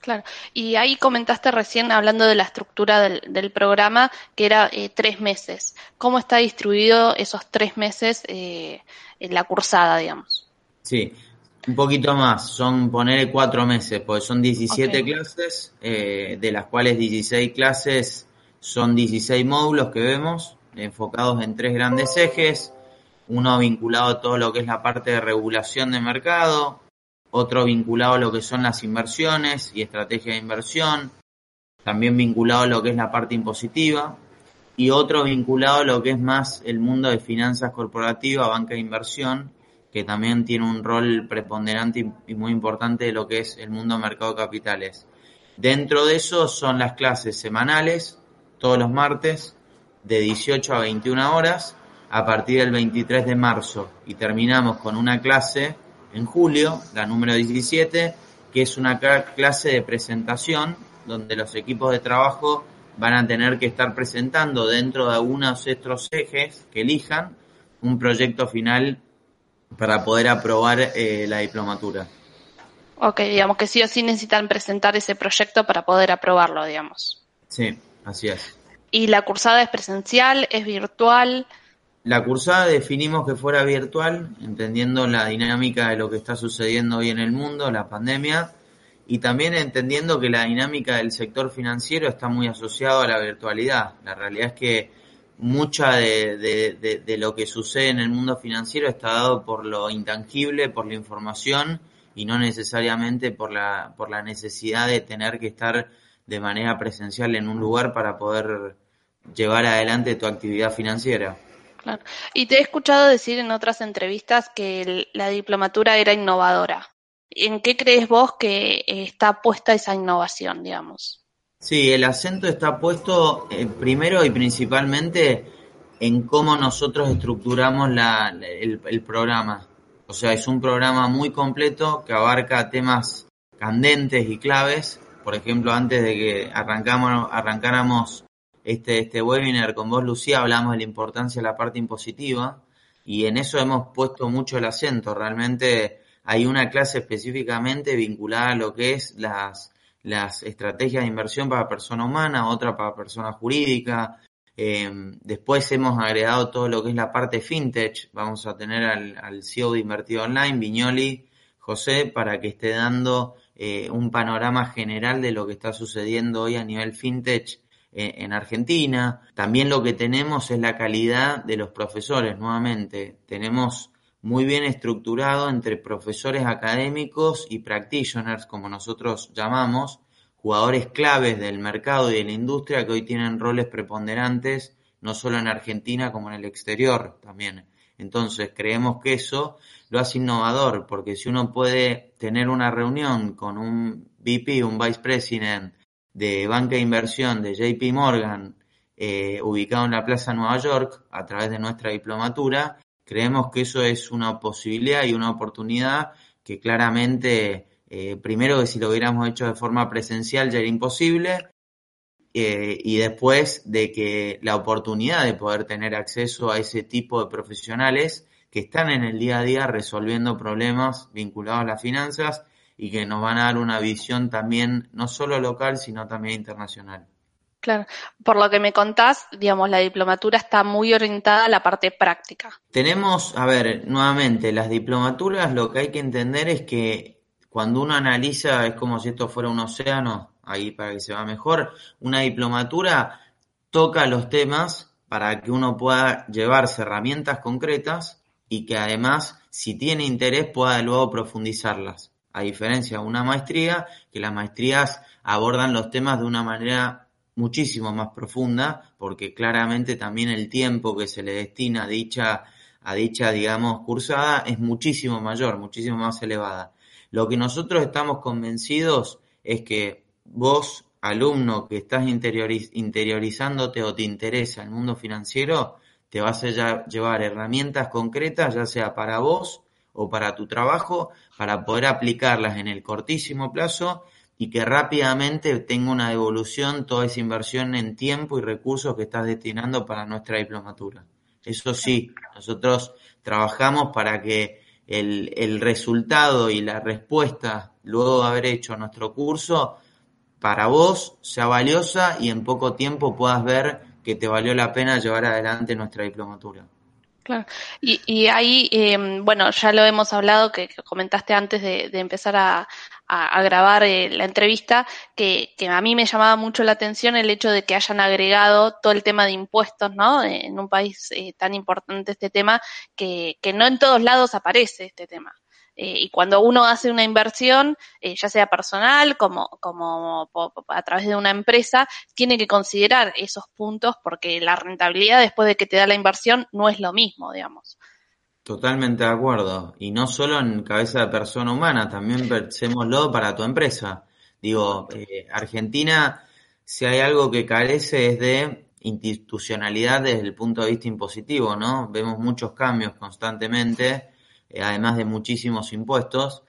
Claro, 0.00 0.24
y 0.52 0.74
ahí 0.74 0.96
comentaste 0.96 1.52
recién, 1.52 1.92
hablando 1.92 2.24
de 2.24 2.34
la 2.34 2.44
estructura 2.44 3.00
del, 3.00 3.52
programa, 3.52 4.10
que 4.34 4.46
era 4.46 4.68
eh, 4.72 4.88
tres 4.88 5.20
meses. 5.20 5.76
¿Cómo 5.96 6.18
está 6.18 6.38
distribuido 6.38 7.14
esos 7.14 7.48
tres 7.50 7.76
meses 7.76 8.24
eh, 8.26 8.82
en 9.20 9.34
la 9.34 9.44
cursada, 9.44 9.98
digamos? 9.98 10.48
Sí, 10.82 11.12
un 11.68 11.74
poquito 11.74 12.14
más, 12.14 12.50
son 12.50 12.90
poner 12.90 13.30
cuatro 13.30 13.66
meses, 13.66 14.00
porque 14.00 14.22
son 14.22 14.40
17 14.40 15.04
clases, 15.04 15.74
eh, 15.80 16.38
de 16.40 16.52
las 16.52 16.66
cuales 16.66 16.98
16 16.98 17.52
clases 17.52 18.26
son 18.60 18.94
16 18.94 19.44
módulos 19.44 19.90
que 19.90 20.00
vemos, 20.00 20.56
enfocados 20.74 21.42
en 21.42 21.56
tres 21.56 21.74
grandes 21.74 22.16
ejes, 22.16 22.72
uno 23.28 23.58
vinculado 23.58 24.08
a 24.08 24.20
todo 24.20 24.38
lo 24.38 24.52
que 24.52 24.60
es 24.60 24.66
la 24.66 24.82
parte 24.82 25.10
de 25.10 25.20
regulación 25.20 25.92
de 25.92 26.00
mercado, 26.00 26.80
otro 27.30 27.64
vinculado 27.64 28.14
a 28.14 28.18
lo 28.18 28.32
que 28.32 28.42
son 28.42 28.62
las 28.62 28.82
inversiones 28.82 29.70
y 29.74 29.82
estrategia 29.82 30.32
de 30.32 30.38
inversión, 30.38 31.12
también 31.84 32.16
vinculado 32.16 32.62
a 32.62 32.66
lo 32.66 32.82
que 32.82 32.90
es 32.90 32.96
la 32.96 33.10
parte 33.10 33.34
impositiva, 33.34 34.16
y 34.76 34.90
otro 34.90 35.24
vinculado 35.24 35.80
a 35.80 35.84
lo 35.84 36.02
que 36.02 36.10
es 36.10 36.18
más 36.18 36.62
el 36.64 36.80
mundo 36.80 37.10
de 37.10 37.18
finanzas 37.18 37.72
corporativas, 37.72 38.48
banca 38.48 38.74
de 38.74 38.80
inversión, 38.80 39.52
que 39.92 40.04
también 40.04 40.44
tiene 40.44 40.68
un 40.68 40.84
rol 40.84 41.26
preponderante 41.28 42.12
y 42.26 42.34
muy 42.34 42.52
importante 42.52 43.06
de 43.06 43.12
lo 43.12 43.26
que 43.26 43.40
es 43.40 43.56
el 43.58 43.70
mundo 43.70 43.98
mercado 43.98 44.34
de 44.34 44.42
capitales. 44.42 45.06
Dentro 45.56 46.06
de 46.06 46.16
eso 46.16 46.48
son 46.48 46.78
las 46.78 46.94
clases 46.94 47.38
semanales, 47.38 48.18
todos 48.58 48.78
los 48.78 48.90
martes, 48.90 49.56
de 50.04 50.20
18 50.20 50.74
a 50.74 50.80
21 50.80 51.36
horas 51.36 51.76
a 52.10 52.24
partir 52.24 52.60
del 52.60 52.70
23 52.70 53.26
de 53.26 53.36
marzo 53.36 53.90
y 54.06 54.14
terminamos 54.14 54.78
con 54.78 54.96
una 54.96 55.20
clase 55.20 55.76
en 56.12 56.24
julio, 56.24 56.80
la 56.94 57.06
número 57.06 57.34
17, 57.34 58.14
que 58.52 58.62
es 58.62 58.76
una 58.76 58.98
clase 58.98 59.70
de 59.70 59.82
presentación 59.82 60.76
donde 61.06 61.36
los 61.36 61.54
equipos 61.54 61.92
de 61.92 62.00
trabajo 62.00 62.64
van 62.96 63.14
a 63.14 63.26
tener 63.26 63.58
que 63.58 63.66
estar 63.66 63.94
presentando 63.94 64.66
dentro 64.66 65.08
de 65.08 65.14
algunos 65.14 65.64
de 65.64 65.72
estos 65.72 66.08
ejes 66.10 66.66
que 66.72 66.82
elijan 66.82 67.36
un 67.80 67.98
proyecto 67.98 68.46
final 68.46 69.00
para 69.76 70.04
poder 70.04 70.28
aprobar 70.28 70.80
eh, 70.94 71.26
la 71.28 71.38
diplomatura. 71.38 72.06
Ok, 72.98 73.20
digamos 73.20 73.56
que 73.56 73.66
sí 73.66 73.82
o 73.82 73.88
sí 73.88 74.02
necesitan 74.02 74.46
presentar 74.46 74.96
ese 74.96 75.14
proyecto 75.14 75.64
para 75.64 75.84
poder 75.84 76.12
aprobarlo, 76.12 76.64
digamos. 76.64 77.24
Sí, 77.48 77.78
así 78.04 78.28
es. 78.28 78.58
¿Y 78.90 79.06
la 79.06 79.22
cursada 79.22 79.62
es 79.62 79.70
presencial, 79.70 80.48
es 80.50 80.64
virtual? 80.64 81.46
La 82.04 82.24
cursada 82.24 82.66
definimos 82.66 83.26
que 83.26 83.36
fuera 83.36 83.62
virtual, 83.64 84.30
entendiendo 84.40 85.06
la 85.06 85.26
dinámica 85.26 85.88
de 85.90 85.96
lo 85.96 86.10
que 86.10 86.16
está 86.16 86.36
sucediendo 86.36 86.98
hoy 86.98 87.10
en 87.10 87.18
el 87.18 87.32
mundo, 87.32 87.70
la 87.70 87.88
pandemia, 87.88 88.52
y 89.06 89.18
también 89.18 89.54
entendiendo 89.54 90.20
que 90.20 90.30
la 90.30 90.44
dinámica 90.44 90.96
del 90.96 91.12
sector 91.12 91.50
financiero 91.50 92.08
está 92.08 92.28
muy 92.28 92.48
asociado 92.48 93.00
a 93.00 93.08
la 93.08 93.18
virtualidad. 93.18 93.94
La 94.04 94.14
realidad 94.14 94.48
es 94.48 94.52
que 94.52 94.90
mucha 95.40 95.96
de, 95.96 97.16
lo 97.18 97.34
que 97.34 97.46
sucede 97.46 97.88
en 97.88 97.98
el 97.98 98.10
mundo 98.10 98.36
financiero 98.36 98.88
está 98.88 99.12
dado 99.12 99.44
por 99.44 99.64
lo 99.64 99.90
intangible, 99.90 100.68
por 100.68 100.86
la 100.86 100.94
información 100.94 101.80
y 102.14 102.24
no 102.24 102.38
necesariamente 102.38 103.30
por 103.30 103.52
la, 103.52 103.94
por 103.96 104.10
la 104.10 104.22
necesidad 104.22 104.86
de 104.86 105.00
tener 105.00 105.38
que 105.38 105.48
estar 105.48 105.90
de 106.26 106.40
manera 106.40 106.78
presencial 106.78 107.34
en 107.34 107.48
un 107.48 107.58
lugar 107.58 107.92
para 107.92 108.18
poder 108.18 108.76
llevar 109.34 109.66
adelante 109.66 110.14
tu 110.16 110.26
actividad 110.26 110.72
financiera. 110.72 111.36
Claro. 111.78 112.02
Y 112.34 112.46
te 112.46 112.58
he 112.58 112.60
escuchado 112.60 113.08
decir 113.08 113.38
en 113.38 113.50
otras 113.50 113.80
entrevistas 113.80 114.50
que 114.54 115.08
la 115.14 115.28
diplomatura 115.28 115.96
era 115.96 116.12
innovadora. 116.12 116.88
¿En 117.30 117.60
qué 117.60 117.76
crees 117.76 118.08
vos 118.08 118.34
que 118.38 118.84
está 118.86 119.40
puesta 119.40 119.72
esa 119.72 119.94
innovación, 119.94 120.62
digamos? 120.62 121.24
Sí, 121.60 121.92
el 121.92 122.04
acento 122.04 122.48
está 122.48 122.78
puesto 122.80 123.46
eh, 123.50 123.66
primero 123.66 124.24
y 124.24 124.30
principalmente 124.30 125.44
en 126.00 126.22
cómo 126.22 126.56
nosotros 126.56 127.10
estructuramos 127.10 127.90
el, 127.90 128.80
el, 128.84 129.02
programa. 129.02 129.68
O 130.06 130.12
sea, 130.12 130.32
es 130.32 130.48
un 130.48 130.60
programa 130.60 131.06
muy 131.08 131.30
completo 131.30 132.02
que 132.04 132.14
abarca 132.14 132.70
temas 132.70 133.28
candentes 133.58 134.28
y 134.28 134.38
claves 134.38 134.98
por 135.24 135.34
ejemplo, 135.34 135.72
antes 135.72 136.02
de 136.02 136.14
que 136.14 136.50
arrancamos, 136.52 137.28
arrancáramos 137.30 138.24
este, 138.64 139.00
este 139.00 139.22
webinar 139.22 139.74
con 139.74 139.90
vos, 139.90 140.02
Lucía, 140.02 140.40
hablamos 140.40 140.72
de 140.72 140.78
la 140.78 140.84
importancia 140.84 141.40
de 141.40 141.48
la 141.48 141.56
parte 141.56 141.78
impositiva 141.78 142.62
y 143.04 143.26
en 143.26 143.36
eso 143.36 143.58
hemos 143.58 143.88
puesto 143.94 144.28
mucho 144.28 144.58
el 144.58 144.64
acento. 144.64 145.14
Realmente 145.14 146.00
hay 146.24 146.46
una 146.46 146.70
clase 146.70 146.98
específicamente 146.98 147.96
vinculada 147.96 148.50
a 148.50 148.54
lo 148.54 148.74
que 148.74 148.94
es 148.94 149.14
las, 149.18 149.72
las 150.02 150.42
estrategias 150.42 151.02
de 151.02 151.08
inversión 151.08 151.48
para 151.48 151.68
persona 151.68 152.04
humana, 152.04 152.48
otra 152.48 152.76
para 152.76 152.94
persona 152.94 153.32
jurídica. 153.32 154.18
Em, 154.56 155.18
después 155.22 155.70
hemos 155.72 155.98
agregado 155.98 156.50
todo 156.50 156.68
lo 156.68 156.82
que 156.82 156.90
es 156.90 156.94
la 156.94 157.12
parte 157.12 157.40
fintech. 157.40 158.10
Vamos 158.12 158.46
a 158.46 158.56
tener 158.56 158.84
al, 158.84 159.42
CEO 159.42 159.72
de 159.72 159.80
Invertido 159.80 160.24
Online, 160.24 160.58
Viñoli, 160.58 161.28
José, 161.58 162.06
para 162.06 162.40
que 162.40 162.48
esté 162.48 162.70
dando 162.70 163.34
eh, 163.54 163.88
un 163.90 164.10
panorama 164.10 164.66
general 164.66 165.22
de 165.22 165.32
lo 165.32 165.46
que 165.46 165.52
está 165.52 165.72
sucediendo 165.72 166.42
hoy 166.42 166.56
a 166.56 166.64
nivel 166.64 166.92
fintech 166.94 167.60
eh, 167.92 168.14
en 168.18 168.32
Argentina. 168.32 169.22
También 169.34 169.68
lo 169.68 169.82
que 169.82 169.92
tenemos 169.92 170.50
es 170.50 170.58
la 170.58 170.76
calidad 170.76 171.44
de 171.44 171.56
los 171.56 171.70
profesores, 171.70 172.38
nuevamente. 172.38 173.18
Tenemos 173.26 173.90
muy 174.22 174.44
bien 174.44 174.64
estructurado 174.64 175.48
entre 175.48 175.76
profesores 175.76 176.44
académicos 176.44 177.46
y 177.48 177.60
practitioners, 177.60 178.46
como 178.46 178.68
nosotros 178.68 179.32
llamamos, 179.34 180.00
jugadores 180.36 180.88
claves 180.88 181.38
del 181.38 181.58
mercado 181.58 182.10
y 182.10 182.14
de 182.14 182.24
la 182.24 182.32
industria 182.32 182.86
que 182.86 182.92
hoy 182.92 183.02
tienen 183.02 183.38
roles 183.38 183.66
preponderantes, 183.66 184.76
no 185.00 185.14
solo 185.14 185.38
en 185.38 185.48
Argentina 185.48 186.12
como 186.12 186.28
en 186.28 186.36
el 186.36 186.44
exterior 186.44 187.18
también. 187.22 187.66
Entonces 187.98 188.52
creemos 188.54 189.02
que 189.02 189.14
eso 189.14 189.58
lo 189.90 189.98
hace 189.98 190.18
innovador, 190.18 190.86
porque 190.86 191.16
si 191.16 191.28
uno 191.28 191.52
puede 191.52 192.14
tener 192.18 192.48
una 192.48 192.70
reunión 192.70 193.34
con 193.34 193.58
un 193.58 194.10
VP, 194.18 194.64
un 194.64 194.78
Vice 194.78 195.00
President 195.00 195.74
de 196.12 196.46
banca 196.46 196.76
de 196.76 196.82
inversión 196.82 197.42
de 197.42 197.54
JP 197.54 197.92
Morgan, 197.92 198.56
eh, 198.96 199.40
ubicado 199.42 199.86
en 199.86 199.92
la 199.92 200.04
Plaza 200.04 200.34
Nueva 200.34 200.58
York, 200.58 201.04
a 201.10 201.24
través 201.24 201.50
de 201.50 201.58
nuestra 201.58 201.90
diplomatura, 201.90 202.78
creemos 203.10 203.50
que 203.50 203.62
eso 203.62 203.82
es 203.82 204.12
una 204.12 204.38
posibilidad 204.38 205.02
y 205.02 205.14
una 205.14 205.30
oportunidad 205.30 206.12
que 206.44 206.60
claramente, 206.60 207.66
eh, 207.88 208.16
primero 208.16 208.60
que 208.60 208.68
si 208.68 208.78
lo 208.78 208.88
hubiéramos 208.88 209.28
hecho 209.28 209.48
de 209.48 209.54
forma 209.54 209.90
presencial 209.90 210.48
ya 210.48 210.60
era 210.60 210.68
imposible, 210.68 211.48
eh, 212.32 212.78
y 212.80 212.98
después 212.98 213.62
de 213.64 213.90
que 213.90 214.38
la 214.42 214.54
oportunidad 214.54 215.24
de 215.24 215.34
poder 215.34 215.64
tener 215.64 215.96
acceso 215.96 216.52
a 216.52 216.58
ese 216.58 216.84
tipo 216.84 217.20
de 217.20 217.28
profesionales 217.28 218.28
que 218.48 218.60
están 218.60 218.90
en 218.90 219.02
el 219.02 219.18
día 219.18 219.40
a 219.40 219.42
día 219.42 219.66
resolviendo 219.66 220.36
problemas 220.36 221.08
vinculados 221.12 221.62
a 221.62 221.64
las 221.64 221.82
finanzas 221.82 222.44
y 222.76 222.92
que 222.92 223.06
nos 223.06 223.20
van 223.22 223.38
a 223.38 223.46
dar 223.46 223.58
una 223.58 223.80
visión 223.80 224.30
también 224.30 224.88
no 224.92 225.08
solo 225.08 225.40
local, 225.40 225.78
sino 225.78 226.06
también 226.06 226.36
internacional. 226.36 227.08
Claro, 227.60 227.86
por 228.24 228.36
lo 228.36 228.48
que 228.48 228.58
me 228.58 228.72
contás, 228.72 229.26
digamos, 229.38 229.68
la 229.68 229.78
diplomatura 229.78 230.38
está 230.38 230.64
muy 230.64 230.94
orientada 230.94 231.44
a 231.44 231.48
la 231.48 231.62
parte 231.62 231.90
práctica. 231.90 232.50
Tenemos, 232.70 233.36
a 233.36 233.44
ver, 233.44 233.86
nuevamente, 233.86 234.50
las 234.52 234.70
diplomaturas 234.70 235.52
lo 235.52 235.70
que 235.70 235.80
hay 235.80 235.88
que 235.88 235.98
entender 235.98 236.48
es 236.48 236.62
que 236.62 237.20
cuando 237.50 237.82
uno 237.82 237.94
analiza, 237.94 238.66
es 238.66 238.74
como 238.74 238.98
si 238.98 239.10
esto 239.10 239.28
fuera 239.28 239.50
un 239.50 239.58
océano, 239.58 240.32
ahí 240.42 240.70
para 240.70 240.92
que 240.92 241.00
se 241.00 241.12
va 241.12 241.24
mejor, 241.24 241.74
una 242.00 242.20
diplomatura 242.20 243.20
toca 243.70 244.06
los 244.06 244.28
temas 244.30 244.94
para 245.08 245.42
que 245.42 245.50
uno 245.50 245.76
pueda 245.76 246.26
llevarse 246.28 246.82
herramientas 246.82 247.40
concretas 247.40 248.22
y 248.48 248.64
que 248.64 248.78
además, 248.78 249.38
si 249.50 249.74
tiene 249.74 250.04
interés, 250.04 250.46
pueda 250.46 250.80
luego 250.82 251.10
profundizarlas. 251.10 252.12
a 252.32 252.42
diferencia 252.42 252.98
de 252.98 253.04
una 253.04 253.24
maestría, 253.24 253.86
que 254.12 254.20
las 254.20 254.32
maestrías 254.32 255.02
abordan 255.24 255.72
los 255.72 255.90
temas 255.90 256.20
de 256.20 256.26
una 256.26 256.44
manera 256.44 257.09
muchísimo 257.40 257.92
más 257.92 258.10
profunda, 258.14 258.94
porque 258.98 259.34
claramente 259.34 259.96
también 259.96 260.28
el 260.28 260.48
tiempo 260.48 260.96
que 260.96 261.08
se 261.08 261.22
le 261.22 261.32
destina 261.32 261.84
a 261.84 261.86
dicha, 261.88 262.44
a 262.82 262.94
dicha, 262.94 263.32
digamos, 263.32 263.80
cursada 263.84 264.44
es 264.46 264.58
muchísimo 264.58 265.20
mayor, 265.20 265.58
muchísimo 265.58 265.96
más 265.96 266.22
elevada. 266.22 266.72
Lo 267.10 267.28
que 267.28 267.36
nosotros 267.36 267.82
estamos 267.82 268.18
convencidos 268.18 269.18
es 269.42 269.62
que 269.62 270.04
vos, 270.24 270.84
alumno 271.00 271.66
que 271.66 271.78
estás 271.78 272.06
interiorizándote 272.06 273.82
o 273.82 273.94
te 273.94 274.02
interesa 274.02 274.62
el 274.62 274.70
mundo 274.70 274.94
financiero, 274.94 275.76
te 276.10 276.20
vas 276.20 276.44
a 276.44 276.84
llevar 276.86 277.22
herramientas 277.22 277.88
concretas, 277.88 278.54
ya 278.54 278.66
sea 278.66 278.94
para 278.94 279.18
vos 279.18 279.62
o 279.92 280.10
para 280.10 280.34
tu 280.34 280.46
trabajo, 280.46 281.10
para 281.36 281.64
poder 281.64 281.86
aplicarlas 281.86 282.58
en 282.58 282.68
el 282.68 282.82
cortísimo 282.82 283.52
plazo 283.52 284.04
y 284.42 284.48
que 284.48 284.64
rápidamente 284.64 285.58
tenga 285.60 285.92
una 285.92 286.08
devolución 286.08 286.86
toda 286.86 287.04
esa 287.04 287.20
inversión 287.20 287.74
en 287.74 287.94
tiempo 287.94 288.38
y 288.38 288.40
recursos 288.40 288.96
que 288.96 289.02
estás 289.02 289.26
destinando 289.26 289.84
para 289.84 290.06
nuestra 290.06 290.38
diplomatura. 290.38 291.04
Eso 291.44 291.74
sí, 291.74 292.14
nosotros 292.34 292.94
trabajamos 293.22 293.90
para 293.92 294.22
que 294.22 294.62
el, 294.86 295.34
el 295.36 295.60
resultado 295.60 296.48
y 296.48 296.62
la 296.62 296.80
respuesta 296.80 297.74
luego 297.82 298.22
de 298.22 298.28
haber 298.28 298.46
hecho 298.46 298.78
nuestro 298.78 299.12
curso 299.12 299.76
para 300.38 300.68
vos 300.68 301.18
sea 301.20 301.44
valiosa 301.44 302.16
y 302.18 302.30
en 302.30 302.42
poco 302.42 302.72
tiempo 302.72 303.14
puedas 303.14 303.44
ver 303.44 303.82
que 304.02 304.14
te 304.14 304.26
valió 304.26 304.54
la 304.54 304.72
pena 304.72 304.98
llevar 304.98 305.26
adelante 305.26 305.76
nuestra 305.76 306.04
diplomatura. 306.04 306.64
Claro. 307.22 307.46
Y, 307.80 308.00
y 308.06 308.26
ahí, 308.26 308.68
em, 308.72 309.24
bueno, 309.24 309.50
ya 309.50 309.72
lo 309.72 309.84
hemos 309.84 310.12
hablado, 310.12 310.50
que, 310.50 310.68
comentaste 310.84 311.34
antes 311.34 311.62
de, 311.62 311.90
empezar 311.92 312.34
a, 312.34 312.68
grabar 313.42 313.82
eh, 313.82 314.08
la 314.10 314.24
entrevista, 314.24 314.86
que, 315.14 315.54
a 315.68 315.80
mí 315.80 315.94
me 315.94 316.06
llamaba 316.06 316.36
mucho 316.36 316.62
la 316.64 316.72
atención 316.72 317.16
el 317.16 317.30
hecho 317.30 317.50
de 317.50 317.64
que 317.64 317.74
hayan 317.74 318.00
agregado 318.00 318.74
todo 318.80 318.92
el 318.92 319.02
tema 319.02 319.26
de 319.26 319.32
impuestos, 319.32 319.94
¿no? 319.94 320.22
En 320.22 320.58
un 320.58 320.68
país 320.68 321.08
eh, 321.12 321.32
tan 321.34 321.54
importante 321.54 322.12
este 322.12 322.30
tema, 322.30 322.60
que, 322.94 323.38
que 323.42 323.52
no 323.52 323.66
en 323.66 323.78
todos 323.78 324.00
lados 324.02 324.34
aparece 324.34 324.86
este 324.86 325.06
tema. 325.06 325.34
Eh, 325.76 325.98
y 325.98 326.10
cuando 326.10 326.40
uno 326.40 326.64
hace 326.64 326.90
una 326.90 327.04
inversión, 327.04 327.76
ya 328.02 328.28
sea 328.28 328.46
personal 328.48 329.16
como, 329.16 329.48
como 329.60 330.30
a 330.68 330.82
través 330.82 331.06
de 331.06 331.16
una 331.16 331.30
empresa, 331.30 331.88
tiene 332.14 332.36
que 332.36 332.46
considerar 332.46 333.14
esos 333.16 333.44
puntos 333.54 333.96
porque 334.02 334.40
la 334.40 334.56
rentabilidad 334.56 335.20
después 335.20 335.46
de 335.46 335.56
que 335.56 335.66
te 335.66 335.76
da 335.76 335.86
la 335.86 335.94
inversión 335.94 336.46
no 336.52 336.68
es 336.68 336.80
lo 336.80 336.92
mismo, 336.92 337.32
digamos. 337.32 337.78
Totalmente 338.42 339.04
de 339.04 339.10
acuerdo. 339.10 339.74
Y 339.78 339.90
no 339.90 340.06
solo 340.06 340.38
en 340.38 340.62
cabeza 340.62 341.00
de 341.00 341.08
persona 341.08 341.52
humana, 341.52 341.88
también 341.88 342.28
pensémoslo 342.28 343.10
para 343.12 343.34
tu 343.34 343.42
empresa. 343.42 344.04
Digo, 344.40 344.88
eh, 344.94 345.26
Argentina, 345.30 346.24
si 346.64 346.86
hay 346.86 347.00
algo 347.00 347.30
que 347.30 347.44
carece 347.44 348.08
es 348.08 348.18
de 348.18 348.66
institucionalidad 348.80 350.02
desde 350.02 350.20
el 350.20 350.34
punto 350.34 350.62
de 350.62 350.70
vista 350.70 350.88
impositivo, 350.88 351.54
¿no? 351.54 351.90
Vemos 351.90 352.18
muchos 352.18 352.52
cambios 352.52 352.94
constantemente 352.94 354.10
eh, 354.50 354.62
además 354.62 354.96
de 354.96 355.04
muchísimos 355.04 355.72
impuestos. 355.72 356.42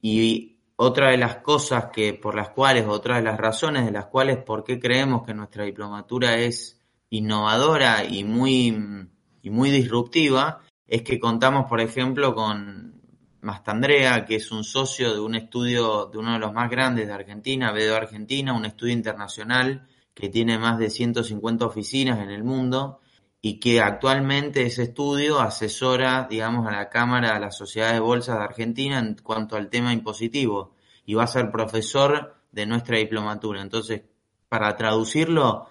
Y 0.00 0.56
otra 0.76 1.10
de 1.10 1.18
las 1.18 1.36
cosas 1.36 1.86
que 1.92 2.14
por 2.14 2.34
las 2.34 2.50
cuales, 2.50 2.86
otra 2.88 3.16
de 3.16 3.22
las 3.22 3.38
razones 3.38 3.84
de 3.84 3.92
las 3.92 4.06
cuales, 4.06 4.38
por 4.38 4.64
qué 4.64 4.80
creemos 4.80 5.24
que 5.24 5.34
nuestra 5.34 5.64
diplomatura 5.64 6.36
es 6.38 6.80
innovadora 7.10 8.04
y 8.04 8.24
muy, 8.24 9.08
y 9.42 9.50
muy 9.50 9.70
disruptiva, 9.70 10.62
es 10.92 11.00
que 11.00 11.18
contamos, 11.18 11.70
por 11.70 11.80
ejemplo, 11.80 12.34
con 12.34 13.00
Mastandrea, 13.40 14.26
que 14.26 14.36
es 14.36 14.52
un 14.52 14.62
socio 14.62 15.14
de 15.14 15.20
un 15.20 15.34
estudio 15.34 16.10
de 16.12 16.18
uno 16.18 16.34
de 16.34 16.38
los 16.38 16.52
más 16.52 16.70
grandes 16.70 17.06
de 17.06 17.14
Argentina, 17.14 17.72
BDO 17.72 17.96
Argentina, 17.96 18.52
un 18.52 18.66
estudio 18.66 18.92
internacional 18.92 19.88
que 20.12 20.28
tiene 20.28 20.58
más 20.58 20.78
de 20.78 20.90
150 20.90 21.64
oficinas 21.64 22.18
en 22.18 22.28
el 22.28 22.44
mundo 22.44 23.00
y 23.40 23.58
que 23.58 23.80
actualmente 23.80 24.66
ese 24.66 24.82
estudio 24.82 25.40
asesora, 25.40 26.26
digamos, 26.28 26.66
a 26.68 26.72
la 26.72 26.90
Cámara, 26.90 27.36
a 27.36 27.40
la 27.40 27.52
Sociedad 27.52 27.94
de 27.94 28.00
Bolsas 28.00 28.36
de 28.36 28.44
Argentina 28.44 28.98
en 28.98 29.14
cuanto 29.14 29.56
al 29.56 29.70
tema 29.70 29.94
impositivo 29.94 30.74
y 31.06 31.14
va 31.14 31.24
a 31.24 31.26
ser 31.26 31.50
profesor 31.50 32.36
de 32.50 32.66
nuestra 32.66 32.98
diplomatura. 32.98 33.62
Entonces, 33.62 34.02
para 34.46 34.76
traducirlo, 34.76 35.68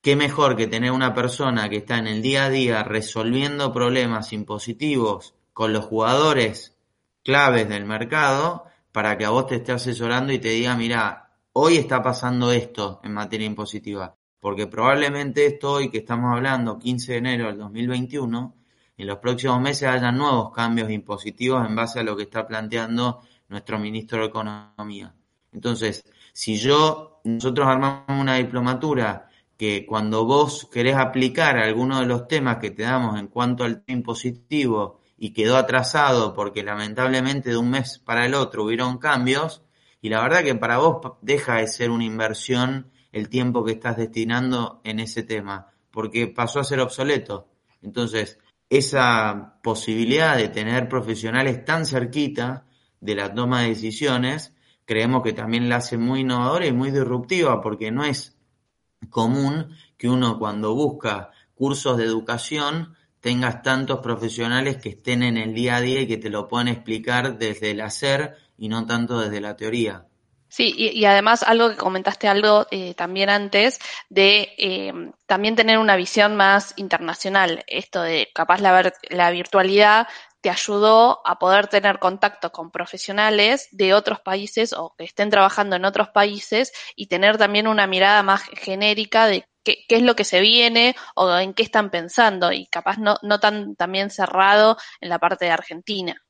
qué 0.00 0.16
mejor 0.16 0.56
que 0.56 0.66
tener 0.66 0.92
una 0.92 1.14
persona 1.14 1.68
que 1.68 1.78
está 1.78 1.98
en 1.98 2.06
el 2.06 2.22
día 2.22 2.44
a 2.44 2.50
día 2.50 2.84
resolviendo 2.84 3.72
problemas 3.72 4.32
impositivos 4.32 5.34
con 5.52 5.72
los 5.72 5.84
jugadores 5.84 6.76
claves 7.24 7.68
del 7.68 7.84
mercado 7.84 8.64
para 8.92 9.18
que 9.18 9.24
a 9.24 9.30
vos 9.30 9.46
te 9.46 9.56
esté 9.56 9.72
asesorando 9.72 10.32
y 10.32 10.38
te 10.38 10.48
diga, 10.48 10.76
mira, 10.76 11.30
hoy 11.52 11.76
está 11.76 12.02
pasando 12.02 12.52
esto 12.52 13.00
en 13.04 13.12
materia 13.12 13.46
impositiva 13.46 14.18
porque 14.40 14.66
probablemente 14.66 15.46
esto 15.46 15.72
hoy 15.72 15.90
que 15.90 15.98
estamos 15.98 16.32
hablando, 16.32 16.78
15 16.78 17.12
de 17.12 17.18
enero 17.18 17.46
del 17.46 17.58
2021, 17.58 18.54
en 18.96 19.06
los 19.06 19.18
próximos 19.18 19.60
meses 19.60 19.88
haya 19.88 20.12
nuevos 20.12 20.52
cambios 20.52 20.90
impositivos 20.90 21.66
en 21.66 21.74
base 21.74 22.00
a 22.00 22.02
lo 22.02 22.16
que 22.16 22.24
está 22.24 22.46
planteando 22.46 23.20
nuestro 23.48 23.78
ministro 23.78 24.20
de 24.20 24.26
Economía. 24.26 25.14
Entonces, 25.52 26.04
si 26.32 26.56
yo, 26.56 27.20
nosotros 27.24 27.66
armamos 27.66 28.04
una 28.08 28.36
diplomatura 28.36 29.27
que 29.58 29.84
cuando 29.84 30.24
vos 30.24 30.68
querés 30.72 30.96
aplicar 30.96 31.58
alguno 31.58 32.00
de 32.00 32.06
los 32.06 32.28
temas 32.28 32.58
que 32.58 32.70
te 32.70 32.84
damos 32.84 33.18
en 33.18 33.26
cuanto 33.26 33.64
al 33.64 33.84
tema 33.84 33.98
impositivo 33.98 35.00
y 35.18 35.32
quedó 35.32 35.56
atrasado 35.56 36.32
porque 36.32 36.62
lamentablemente 36.62 37.50
de 37.50 37.56
un 37.56 37.70
mes 37.70 37.98
para 37.98 38.24
el 38.24 38.34
otro 38.34 38.64
hubieron 38.64 38.98
cambios, 38.98 39.64
y 40.00 40.10
la 40.10 40.22
verdad 40.22 40.44
que 40.44 40.54
para 40.54 40.78
vos 40.78 41.14
deja 41.22 41.56
de 41.56 41.66
ser 41.66 41.90
una 41.90 42.04
inversión 42.04 42.92
el 43.10 43.28
tiempo 43.28 43.64
que 43.64 43.72
estás 43.72 43.96
destinando 43.96 44.80
en 44.84 45.00
ese 45.00 45.24
tema, 45.24 45.72
porque 45.90 46.28
pasó 46.28 46.60
a 46.60 46.64
ser 46.64 46.78
obsoleto. 46.78 47.48
Entonces, 47.82 48.38
esa 48.70 49.58
posibilidad 49.64 50.36
de 50.36 50.48
tener 50.48 50.88
profesionales 50.88 51.64
tan 51.64 51.84
cerquita 51.84 52.66
de 53.00 53.16
la 53.16 53.34
toma 53.34 53.62
de 53.62 53.70
decisiones, 53.70 54.54
creemos 54.84 55.24
que 55.24 55.32
también 55.32 55.68
la 55.68 55.76
hace 55.76 55.98
muy 55.98 56.20
innovadora 56.20 56.66
y 56.66 56.72
muy 56.72 56.92
disruptiva, 56.92 57.60
porque 57.60 57.90
no 57.90 58.04
es 58.04 58.37
común 59.10 59.76
que 59.96 60.08
uno 60.08 60.38
cuando 60.38 60.74
busca 60.74 61.30
cursos 61.54 61.96
de 61.96 62.04
educación 62.04 62.96
tengas 63.20 63.62
tantos 63.62 64.00
profesionales 64.00 64.76
que 64.76 64.90
estén 64.90 65.22
en 65.22 65.36
el 65.36 65.54
día 65.54 65.76
a 65.76 65.80
día 65.80 66.00
y 66.00 66.06
que 66.06 66.16
te 66.16 66.30
lo 66.30 66.48
puedan 66.48 66.68
explicar 66.68 67.38
desde 67.38 67.72
el 67.72 67.80
hacer 67.80 68.36
y 68.56 68.68
no 68.68 68.86
tanto 68.86 69.20
desde 69.20 69.40
la 69.40 69.56
teoría. 69.56 70.04
Sí, 70.50 70.74
y, 70.76 71.04
además 71.04 71.42
algo 71.42 71.68
que 71.68 71.76
comentaste 71.76 72.26
algo 72.26 72.66
eh, 72.70 72.94
también 72.94 73.28
antes 73.28 73.78
de 74.08 74.54
eh, 74.56 74.92
también 75.26 75.56
tener 75.56 75.78
una 75.78 75.94
visión 75.94 76.36
más 76.36 76.72
internacional. 76.76 77.64
Esto 77.66 78.00
de 78.00 78.30
capaz 78.34 78.60
la, 78.60 78.94
la 79.10 79.30
virtualidad 79.30 80.08
te 80.40 80.50
ayudó 80.50 81.20
a 81.26 81.38
poder 81.38 81.66
tener 81.66 81.98
contacto 81.98 82.50
con 82.52 82.70
profesionales 82.70 83.68
de 83.72 83.94
otros 83.94 84.20
países 84.20 84.72
o 84.72 84.94
que 84.96 85.04
estén 85.04 85.30
trabajando 85.30 85.76
en 85.76 85.84
otros 85.84 86.08
países 86.08 86.72
y 86.94 87.06
tener 87.06 87.38
también 87.38 87.66
una 87.66 87.86
mirada 87.86 88.22
más 88.22 88.42
genérica 88.42 89.26
de 89.26 89.44
qué, 89.64 89.84
es 89.88 90.02
lo 90.02 90.14
que 90.14 90.24
se 90.24 90.40
viene 90.40 90.94
o 91.14 91.36
en 91.36 91.54
qué 91.54 91.62
están 91.62 91.90
pensando 91.90 92.52
y 92.52 92.66
capaz 92.66 92.98
no, 92.98 93.16
no 93.22 93.40
tan 93.40 93.76
también 93.76 94.10
cerrado 94.10 94.76
en 95.00 95.08
la 95.08 95.18
parte 95.18 95.46
de 95.46 95.50
Argentina. 95.50 96.22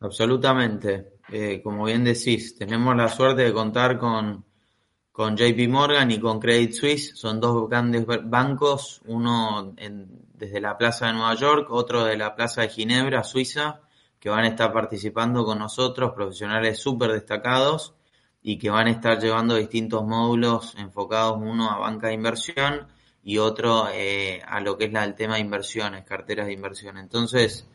Absolutamente. 0.00 1.14
Eh, 1.30 1.60
como 1.62 1.84
bien 1.84 2.04
decís, 2.04 2.56
tenemos 2.56 2.96
la 2.96 3.08
suerte 3.08 3.42
de 3.42 3.52
contar 3.52 3.98
con, 3.98 4.44
con 5.18 5.36
JP 5.36 5.68
Morgan 5.68 6.12
y 6.12 6.20
con 6.20 6.38
Credit 6.38 6.72
Suisse. 6.72 7.12
Son 7.16 7.40
dos 7.40 7.68
grandes 7.68 8.06
bancos, 8.06 9.00
uno 9.06 9.74
desde 10.32 10.60
la 10.60 10.78
Plaza 10.78 11.08
de 11.08 11.14
Nueva 11.14 11.34
York, 11.34 11.66
otro 11.72 12.04
de 12.04 12.16
la 12.16 12.36
Plaza 12.36 12.62
de 12.62 12.68
Ginebra, 12.68 13.24
Suiza, 13.24 13.80
que 14.20 14.28
van 14.28 14.44
a 14.44 14.46
estar 14.46 14.72
participando 14.72 15.44
con 15.44 15.58
nosotros, 15.58 16.12
profesionales 16.14 16.78
súper 16.78 17.10
destacados 17.10 17.94
y 18.44 18.58
que 18.58 18.70
van 18.70 18.86
a 18.86 18.90
estar 18.90 19.18
llevando 19.18 19.56
distintos 19.56 20.04
módulos 20.04 20.76
enfocados 20.78 21.38
uno 21.40 21.68
a 21.68 21.78
banca 21.78 22.06
de 22.06 22.14
inversión 22.14 22.86
y 23.24 23.38
otro 23.38 23.88
eh, 23.92 24.40
a 24.46 24.60
lo 24.60 24.78
que 24.78 24.84
es 24.84 24.92
la, 24.92 25.02
el 25.02 25.16
tema 25.16 25.34
de 25.34 25.40
inversiones, 25.40 26.04
carteras 26.04 26.46
de 26.46 26.52
inversión. 26.52 26.96
Entonces, 26.96 27.68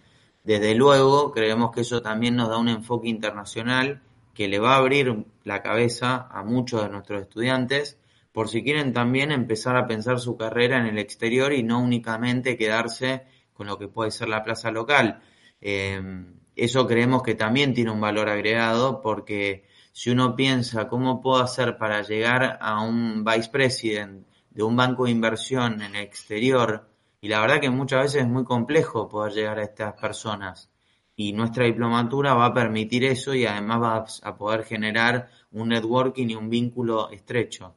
desde 0.46 0.76
luego, 0.76 1.34
creemos 1.34 1.72
que 1.74 1.82
eso 1.82 2.02
también 2.02 2.38
nos 2.38 2.48
da 2.48 2.58
un 2.58 2.70
enfoque 2.70 3.10
internacional 3.10 4.02
que 4.34 4.48
le 4.48 4.60
va 4.60 4.74
a 4.74 4.78
abrir 4.78 5.26
la 5.44 5.62
cabeza 5.62 6.28
a 6.32 6.44
muchos 6.44 6.84
de 6.84 6.90
nuestros 6.90 7.22
estudiantes 7.22 8.00
por 8.32 8.50
si 8.50 8.64
quieren 8.64 8.94
también 8.94 9.32
empezar 9.32 9.78
a 9.78 9.88
pensar 9.88 10.20
su 10.20 10.36
carrera 10.36 10.80
en 10.80 10.88
el 10.88 10.98
exterior 10.98 11.54
y 11.54 11.62
no 11.64 11.80
únicamente 11.80 12.58
quedarse 12.58 13.28
con 13.54 13.68
lo 13.68 13.78
que 13.78 13.88
puede 13.88 14.10
ser 14.10 14.28
la 14.28 14.44
plaza 14.44 14.72
local. 14.72 15.22
Em, 15.62 16.40
eso 16.56 16.88
creemos 16.88 17.22
que 17.22 17.36
también 17.36 17.74
tiene 17.74 17.92
un 17.92 18.02
valor 18.02 18.30
agregado 18.30 19.02
porque 19.02 19.66
si 19.92 20.10
uno 20.10 20.36
piensa 20.36 20.88
cómo 20.88 21.22
puedo 21.22 21.42
hacer 21.42 21.78
para 21.78 22.02
llegar 22.02 22.58
a 22.60 22.82
un 22.82 23.24
vice 23.24 23.50
president 23.52 24.26
de 24.50 24.64
un 24.64 24.76
banco 24.76 25.06
de 25.06 25.12
inversión 25.12 25.82
en 25.82 25.96
el 25.96 26.04
exterior 26.04 26.90
y 27.22 27.28
la 27.28 27.40
verdad 27.40 27.62
que 27.62 27.70
muchas 27.70 28.02
veces 28.04 28.24
es 28.24 28.28
muy 28.28 28.44
complejo 28.44 29.08
poder 29.08 29.34
llegar 29.34 29.60
a 29.60 29.64
estas 29.64 29.94
personas. 29.94 30.73
Y 31.16 31.34
nuestra 31.34 31.66
diplomatura 31.66 32.34
va 32.34 32.48
a 32.48 32.54
permitir 32.54 33.04
eso 33.04 33.34
y 33.34 33.46
además 33.46 33.80
vas 33.80 34.22
a 34.24 34.36
poder 34.36 34.64
generar 34.64 35.30
un 35.52 35.70
networking 35.70 36.30
y 36.30 36.36
un 36.36 36.50
vínculo 36.50 37.10
estrecho. 37.12 37.76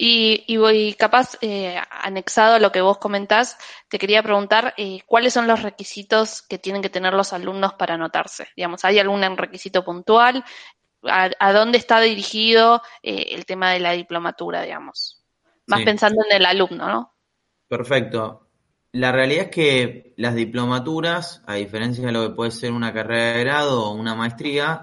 Y, 0.00 0.44
y, 0.46 0.94
capaz, 0.94 1.36
eh, 1.40 1.76
anexado 1.90 2.54
a 2.54 2.60
lo 2.60 2.70
que 2.70 2.80
vos 2.80 2.98
comentás, 2.98 3.58
te 3.88 3.98
quería 3.98 4.22
preguntar 4.22 4.72
eh, 4.76 5.00
cuáles 5.06 5.32
son 5.32 5.48
los 5.48 5.62
requisitos 5.62 6.42
que 6.42 6.56
tienen 6.56 6.82
que 6.82 6.88
tener 6.88 7.14
los 7.14 7.32
alumnos 7.32 7.74
para 7.74 7.94
anotarse. 7.94 8.46
Digamos, 8.56 8.84
¿hay 8.84 9.00
algún 9.00 9.20
requisito 9.36 9.84
puntual? 9.84 10.44
¿A, 11.02 11.52
dónde 11.52 11.78
está 11.78 12.00
dirigido 12.00 12.80
eh, 13.02 13.30
el 13.30 13.44
tema 13.44 13.72
de 13.72 13.80
la 13.80 13.92
diplomatura, 13.92 14.62
digamos? 14.62 15.24
Más 15.66 15.82
pensando 15.82 16.22
en 16.30 16.36
el 16.36 16.46
alumno, 16.46 16.86
¿no? 16.86 17.14
Perfecto. 17.66 18.47
La 18.92 19.12
realidad 19.12 19.44
es 19.44 19.50
que 19.50 20.14
las 20.16 20.34
diplomaturas, 20.34 21.42
a 21.46 21.54
diferencia 21.54 22.06
de 22.06 22.12
lo 22.12 22.22
que 22.28 22.34
puede 22.34 22.50
ser 22.50 22.72
una 22.72 22.92
carrera 22.92 23.34
de 23.34 23.40
grado 23.40 23.84
o 23.84 23.92
una 23.92 24.14
maestría, 24.14 24.80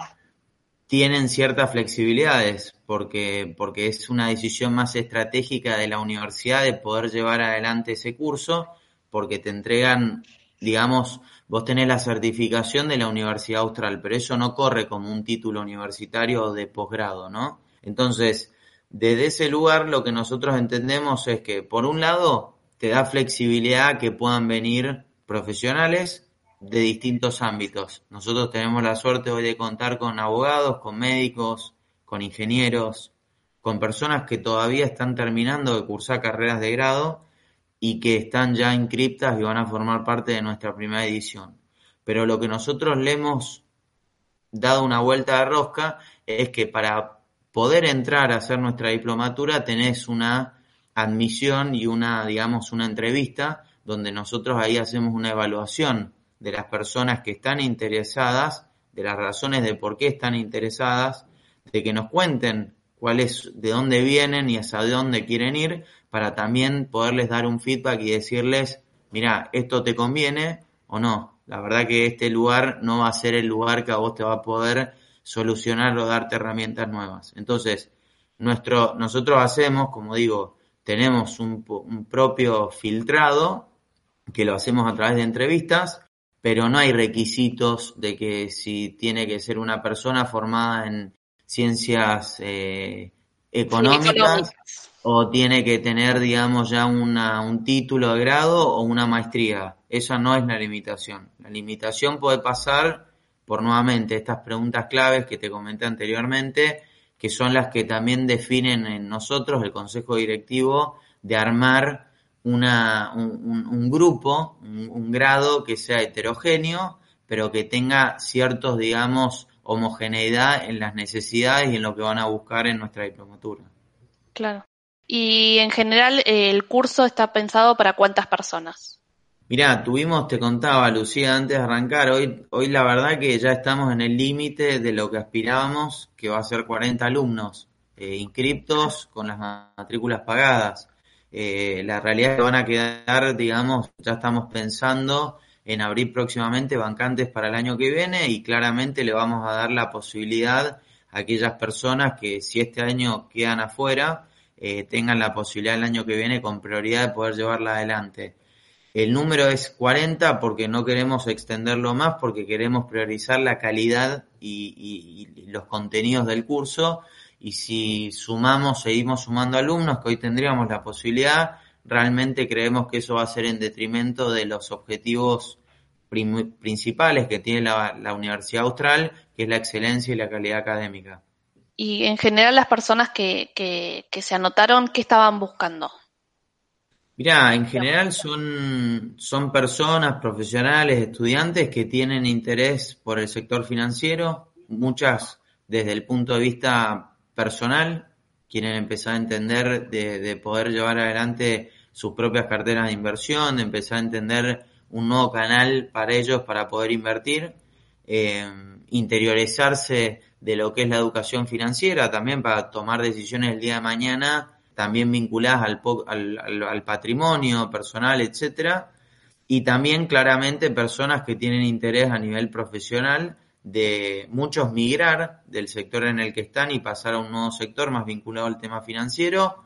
tienen 0.88 1.29
ciertas 1.29 1.71
flexibilidades 1.71 2.75
porque, 2.85 3.53
porque 3.57 3.88
es 3.88 4.09
una 4.09 4.27
decisión 4.27 4.74
más 4.75 4.95
estratégica 4.95 5.77
de 5.77 5.88
la 5.88 6.00
universidad 6.00 6.63
de 6.63 6.74
poder 6.74 7.09
llevar 7.09 7.41
adelante 7.41 7.93
ese 7.93 8.15
curso, 8.15 8.67
porque 9.09 9.39
te 9.39 9.50
entregan, 9.50 10.24
digamos, 10.59 11.21
vos 11.47 11.65
tenés 11.65 11.88
la 11.88 11.97
certificación 11.97 12.88
de 12.88 12.97
la 12.97 13.07
Universidad 13.07 13.62
Austral, 13.62 14.01
pero 14.01 14.15
eso 14.15 14.38
no 14.38 14.53
corre 14.53 14.88
como 14.88 15.12
un 15.12 15.24
título 15.24 15.62
universitario 15.62 16.53
de 16.53 16.67
posgrado, 16.67 17.29
¿no? 17.29 17.59
Entonces, 17.81 18.53
desde 18.89 19.27
ese 19.27 19.50
lugar 19.50 19.89
lo 19.89 20.03
que 20.03 20.12
nosotros 20.12 20.57
entendemos 20.57 21.27
es 21.27 21.41
que, 21.41 21.63
por 21.63 21.85
un 21.85 22.00
lado, 22.01 22.54
te 22.77 22.89
da 22.89 23.05
flexibilidad 23.05 23.98
que 23.98 24.12
puedan 24.12 24.48
venir 24.48 25.05
profesionales 25.25 26.29
de 26.60 26.79
distintos 26.79 27.41
ámbitos. 27.41 28.03
Nosotros 28.10 28.51
tenemos 28.51 28.84
la 28.84 28.96
suerte 28.96 29.32
hoy 29.32 29.44
de 29.44 29.58
contar 29.58 29.98
con 29.98 30.20
abogados, 30.20 30.79
con 30.79 30.98
médicos, 30.98 31.75
con 32.05 32.22
ingenieros, 32.22 33.13
con 33.62 33.79
personas 33.79 34.24
que 34.24 34.38
todavía 34.38 34.86
están 34.86 35.15
terminando 35.15 35.75
de 35.75 35.86
cursar 35.86 36.22
carreras 36.22 36.60
de 36.60 36.72
grado 36.72 37.25
y 37.79 38.00
que 38.00 38.17
están 38.17 38.55
ya 38.55 38.74
inscriptas 38.74 39.39
y 39.39 39.44
van 39.44 39.58
a 39.58 39.65
formar 39.65 40.03
parte 40.03 40.34
de 40.34 40.41
nuestra 40.41 40.75
primera 40.75 41.05
edición. 41.05 41.58
Pero 42.03 42.25
lo 42.25 42.39
que 42.39 42.48
nosotros 42.48 42.98
le 42.98 43.13
hemos 43.13 43.63
dado 44.51 44.84
una 44.84 45.00
vuelta 45.00 45.39
de 45.39 45.46
rosca 45.46 46.00
es 46.25 46.50
que 46.50 46.67
para 46.67 47.20
poder 47.51 47.86
entrar 47.86 48.32
a 48.32 48.38
hacer 48.38 48.60
nuestra 48.60 48.89
diplomatura 48.89 49.63
tenés 49.63 50.08
una 50.08 50.54
admisión 50.96 51.75
y 51.75 51.86
una, 51.86 52.25
digamos, 52.25 52.72
una 52.72 52.86
entrevista 52.86 53.64
donde 53.84 54.12
nosotros 54.12 54.58
ahí 54.60 54.78
hacemos 54.78 55.14
una 55.14 55.32
evaluación 55.32 56.14
de 56.40 56.54
las 56.54 56.66
personas 56.66 57.22
que 57.22 57.32
están 57.32 57.60
interesadas, 57.60 58.68
de 58.94 59.04
las 59.04 59.16
razones 59.16 59.64
de 59.64 59.75
por 59.75 59.98
qué 59.98 60.08
están 60.08 60.36
interesadas, 60.36 61.25
de 61.72 61.84
que 61.84 61.94
nos 61.94 62.10
cuenten 62.10 62.75
cuál 62.98 63.20
es, 63.20 63.52
de 63.54 63.72
dónde 63.72 64.02
vienen 64.02 64.50
y 64.50 64.58
hacia 64.58 64.84
dónde 64.84 65.25
quieren 65.25 65.56
ir, 65.56 65.86
para 66.10 66.34
también 66.34 66.88
poderles 66.90 67.30
dar 67.30 67.46
un 67.46 67.60
feedback 67.60 68.02
y 68.02 68.12
decirles, 68.12 68.80
mira, 69.12 69.50
esto 69.54 69.84
te 69.84 69.96
conviene 69.96 70.62
o 70.88 71.00
no. 71.00 71.42
La 71.46 71.62
verdad 71.62 71.88
que 71.88 72.06
este 72.06 72.30
lugar 72.30 72.80
no 72.82 73.00
va 73.00 73.10
a 73.10 73.14
ser 73.14 73.36
el 73.36 73.46
lugar 73.46 73.84
que 73.84 73.92
a 73.92 73.98
vos 73.98 74.16
te 74.16 74.24
va 74.24 74.34
a 74.34 74.42
poder 74.42 74.94
solucionar 75.24 75.98
o 75.98 76.06
darte 76.06 76.38
herramientas 76.38 76.88
nuevas. 76.88 77.34
Entonces, 77.36 77.92
nuestro, 78.38 78.96
nosotros 78.96 79.40
hacemos, 79.40 79.90
como 79.92 80.16
digo, 80.16 80.58
tenemos 80.86 81.42
un, 81.42 81.65
un 81.68 82.06
propio 82.06 82.72
filtrado 82.72 83.68
que 84.32 84.46
lo 84.46 84.56
hacemos 84.56 84.89
a 84.89 84.96
través 84.96 85.18
de 85.18 85.24
entrevistas 85.24 86.06
pero 86.46 86.70
no 86.70 86.77
hay 86.77 86.92
requisitos 86.92 87.96
de 87.98 88.15
que 88.15 88.51
si 88.51 88.89
tiene 88.89 89.25
que 89.25 89.39
ser 89.39 89.58
una 89.58 89.82
persona 89.82 90.25
formada 90.25 90.86
en 90.86 91.12
ciencias 91.44 92.39
eh, 92.39 93.12
económicas, 93.51 94.51
o 95.01 95.27
tiene 95.32 95.63
que 95.63 95.80
tener, 95.80 96.20
digamos, 96.20 96.70
ya 96.70 96.86
una, 96.86 97.42
un 97.42 97.64
título 97.64 98.14
de 98.14 98.20
grado 98.20 98.75
o 98.75 98.83
una 98.83 99.07
maestría. 99.07 99.77
Esa 99.90 100.20
no 100.20 100.36
es 100.36 100.46
la 100.46 100.59
limitación. 100.59 101.31
La 101.40 101.50
limitación 101.50 102.20
puede 102.20 102.38
pasar 102.38 103.07
por 103.44 103.64
nuevamente 103.64 104.16
estas 104.16 104.42
preguntas 104.42 104.86
claves 104.88 105.25
que 105.25 105.40
te 105.40 105.50
comenté 105.50 105.88
anteriormente, 105.88 106.83
que 107.25 107.29
son 107.31 107.55
las 107.55 107.70
que 107.70 107.83
también 107.83 108.27
definen 108.27 108.85
en 108.85 109.09
nosotros, 109.09 109.64
el 109.64 109.72
Consejo 109.72 110.16
Directivo, 110.16 111.00
de 111.24 111.35
armar 111.35 112.11
una, 112.44 113.14
un, 113.16 113.90
grupo, 113.90 114.59
un, 114.61 115.09
grado 115.09 115.64
que 115.64 115.75
sea 115.75 116.03
heterogéneo, 116.03 117.00
pero 117.25 117.51
que 117.51 117.64
tenga 117.64 118.20
ciertos, 118.20 118.77
digamos, 118.77 119.48
homogeneidad 119.64 120.70
en 120.70 120.79
las 120.79 120.94
necesidades 120.94 121.74
y 121.74 121.77
en 121.77 121.81
lo 121.81 121.96
que 121.96 122.03
van 122.03 122.20
a 122.20 122.27
buscar 122.27 122.68
en 122.68 122.77
nuestra 122.77 123.05
diplomatura. 123.05 123.64
Claro. 124.33 124.64
Y 125.07 125.57
en 125.57 125.72
general, 125.72 126.22
¿el 126.27 126.68
curso 126.68 127.05
está 127.05 127.33
pensado 127.33 127.75
para 127.75 127.94
cuántas 127.94 128.27
personas? 128.27 128.95
Mirá, 129.48 129.84
tuvimos, 129.84 130.27
te 130.27 130.40
contaba 130.40 130.90
Lucía 130.90 131.36
antes 131.36 131.58
de 131.58 131.64
arrancar, 131.64 132.10
hoy, 132.10 132.48
hoy 132.50 132.68
la 132.68 132.84
verdad 132.84 133.20
que 133.20 133.38
ya 133.38 133.51
estamos 133.51 133.94
en 133.94 134.01
el 134.01 134.18
límite 134.18 134.79
de 134.79 134.92
lo 134.92 135.12
que 135.12 135.20
aspirábamos, 135.20 136.10
que 136.16 136.29
va 136.29 136.40
a 136.40 136.44
ser 136.44 136.66
40 136.66 137.05
alumnos 137.05 137.70
eh, 137.96 138.16
inscriptos 138.16 139.08
con 139.14 139.27
las 139.27 139.38
matrículas 139.38 140.22
pagadas. 140.22 140.90
Eh, 141.31 141.84
la 141.86 142.00
realidad 142.00 142.31
es 142.31 142.38
que 142.38 142.42
van 142.42 142.55
a 142.55 142.66
quedar, 142.66 143.38
digamos, 143.38 143.92
ya 144.00 144.14
estamos 144.14 144.51
pensando 144.51 145.38
en 145.64 145.81
abrir 145.81 146.12
próximamente 146.12 146.75
bancantes 146.75 147.27
para 147.29 147.50
el 147.50 147.55
año 147.55 147.77
que 147.77 147.92
viene 147.92 148.27
y 148.27 148.42
claramente 148.42 149.03
le 149.03 149.14
vamos 149.14 149.48
a 149.48 149.53
dar 149.53 149.72
la 149.72 149.92
posibilidad 149.92 150.81
a 151.12 151.20
aquellas 151.20 151.53
personas 151.53 152.20
que 152.20 152.42
si 152.42 152.62
este 152.62 152.81
año 152.81 153.29
quedan 153.29 153.60
afuera, 153.60 154.27
eh, 154.58 154.84
tengan 154.86 155.20
la 155.20 155.36
posibilidad 155.36 155.75
el 155.75 155.84
año 155.84 156.03
que 156.03 156.16
viene 156.16 156.42
con 156.42 156.62
prioridad 156.62 157.10
de 157.10 157.14
poder 157.14 157.36
llevarla 157.36 157.75
adelante. 157.75 158.36
El 158.96 159.14
número 159.14 159.48
es 159.48 159.70
40 159.70 160.40
porque 160.40 160.68
no 160.68 160.84
queremos 160.84 161.27
extenderlo 161.27 161.94
más, 161.94 162.16
porque 162.20 162.48
queremos 162.48 162.86
priorizar 162.90 163.40
la 163.40 163.60
calidad 163.60 164.25
y 164.40 165.27
los 165.48 165.66
contenidos 165.66 166.25
del 166.25 166.46
curso 166.46 167.03
y 167.46 167.51
si 167.51 168.12
sumamos, 168.12 168.81
seguimos 168.81 169.25
sumando 169.25 169.60
alumnos, 169.60 170.00
que 170.00 170.10
hoy 170.10 170.18
tendríamos 170.18 170.68
la 170.68 170.81
posibilidad, 170.81 171.60
realmente 171.84 172.48
creemos 172.48 172.88
que 172.88 172.98
eso 172.98 173.14
va 173.14 173.22
a 173.22 173.27
ser 173.27 173.46
en 173.46 173.60
detrimento 173.60 174.31
de 174.31 174.46
los 174.46 174.72
objetivos 174.72 175.60
principales 176.10 177.27
que 177.27 177.38
tiene 177.38 177.62
la, 177.62 178.14
Universidad 178.16 178.64
Austral, 178.64 179.12
que 179.38 179.44
es 179.44 179.50
la 179.50 179.58
excelencia 179.58 180.14
y 180.14 180.18
la 180.18 180.27
calidad 180.27 180.58
académica. 180.58 181.22
Y 181.75 182.05
en 182.05 182.18
general 182.18 182.55
las 182.55 182.68
personas 182.68 183.10
que, 183.10 183.51
que, 183.53 184.22
se 184.24 184.34
anotaron, 184.34 184.88
¿qué 184.88 185.01
estaban 185.01 185.40
buscando? 185.40 185.92
Mirá, 187.18 187.56
en 187.56 187.66
general 187.66 188.12
son, 188.12 189.14
son 189.18 189.51
personas, 189.51 190.20
profesionales, 190.22 191.00
estudiantes 191.00 191.70
que 191.70 191.86
tienen 191.86 192.25
interés 192.25 192.94
por 192.96 193.20
el 193.20 193.30
sector 193.30 193.64
financiero, 193.64 194.51
muchas 194.68 195.40
desde 195.66 195.94
el 195.94 196.06
punto 196.06 196.34
de 196.34 196.42
vista 196.42 197.16
personal, 197.34 198.10
quieren 198.50 198.75
empezar 198.75 199.14
a 199.14 199.18
entender 199.18 199.90
de, 199.90 200.36
poder 200.38 200.72
llevar 200.72 201.00
adelante 201.00 201.72
sus 201.94 202.14
propias 202.14 202.48
carteras 202.48 202.88
de 202.88 202.94
inversión, 202.94 203.58
de 203.58 203.64
empezar 203.64 203.98
a 203.98 204.01
entender 204.01 204.66
un 204.90 205.08
nuevo 205.08 205.32
canal 205.32 205.90
para 205.94 206.14
ellos 206.14 206.42
para 206.42 206.68
poder 206.68 206.92
invertir, 206.92 207.54
eh, 208.06 208.46
interiorizarse 208.90 210.22
de 210.42 210.56
lo 210.56 210.74
que 210.74 210.84
es 210.84 210.90
la 210.90 210.98
educación 210.98 211.48
financiera, 211.48 212.12
también 212.12 212.44
para 212.44 212.70
tomar 212.70 213.01
decisiones 213.01 213.54
el 213.54 213.60
día 213.62 213.75
de 213.75 213.82
mañana, 213.82 214.54
también 214.75 215.11
vinculadas 215.11 215.64
al, 215.64 215.81
al, 216.07 216.64
al 216.64 216.83
patrimonio 216.83 217.70
personal, 217.70 218.22
etcétera, 218.22 218.92
y 219.48 219.61
también 219.61 220.07
claramente 220.07 220.70
personas 220.72 221.24
que 221.24 221.35
tienen 221.35 221.64
interés 221.64 222.11
a 222.11 222.20
nivel 222.20 222.50
profesional 222.50 223.38
de 223.64 224.27
muchos 224.29 224.72
migrar 224.72 225.42
del 225.48 225.68
sector 225.68 226.05
en 226.05 226.20
el 226.20 226.33
que 226.33 226.42
están 226.42 226.70
y 226.72 226.79
pasar 226.79 227.16
a 227.16 227.20
un 227.20 227.31
nuevo 227.31 227.51
sector 227.51 227.90
más 227.90 228.05
vinculado 228.05 228.46
al 228.48 228.59
tema 228.59 228.81
financiero 228.81 229.64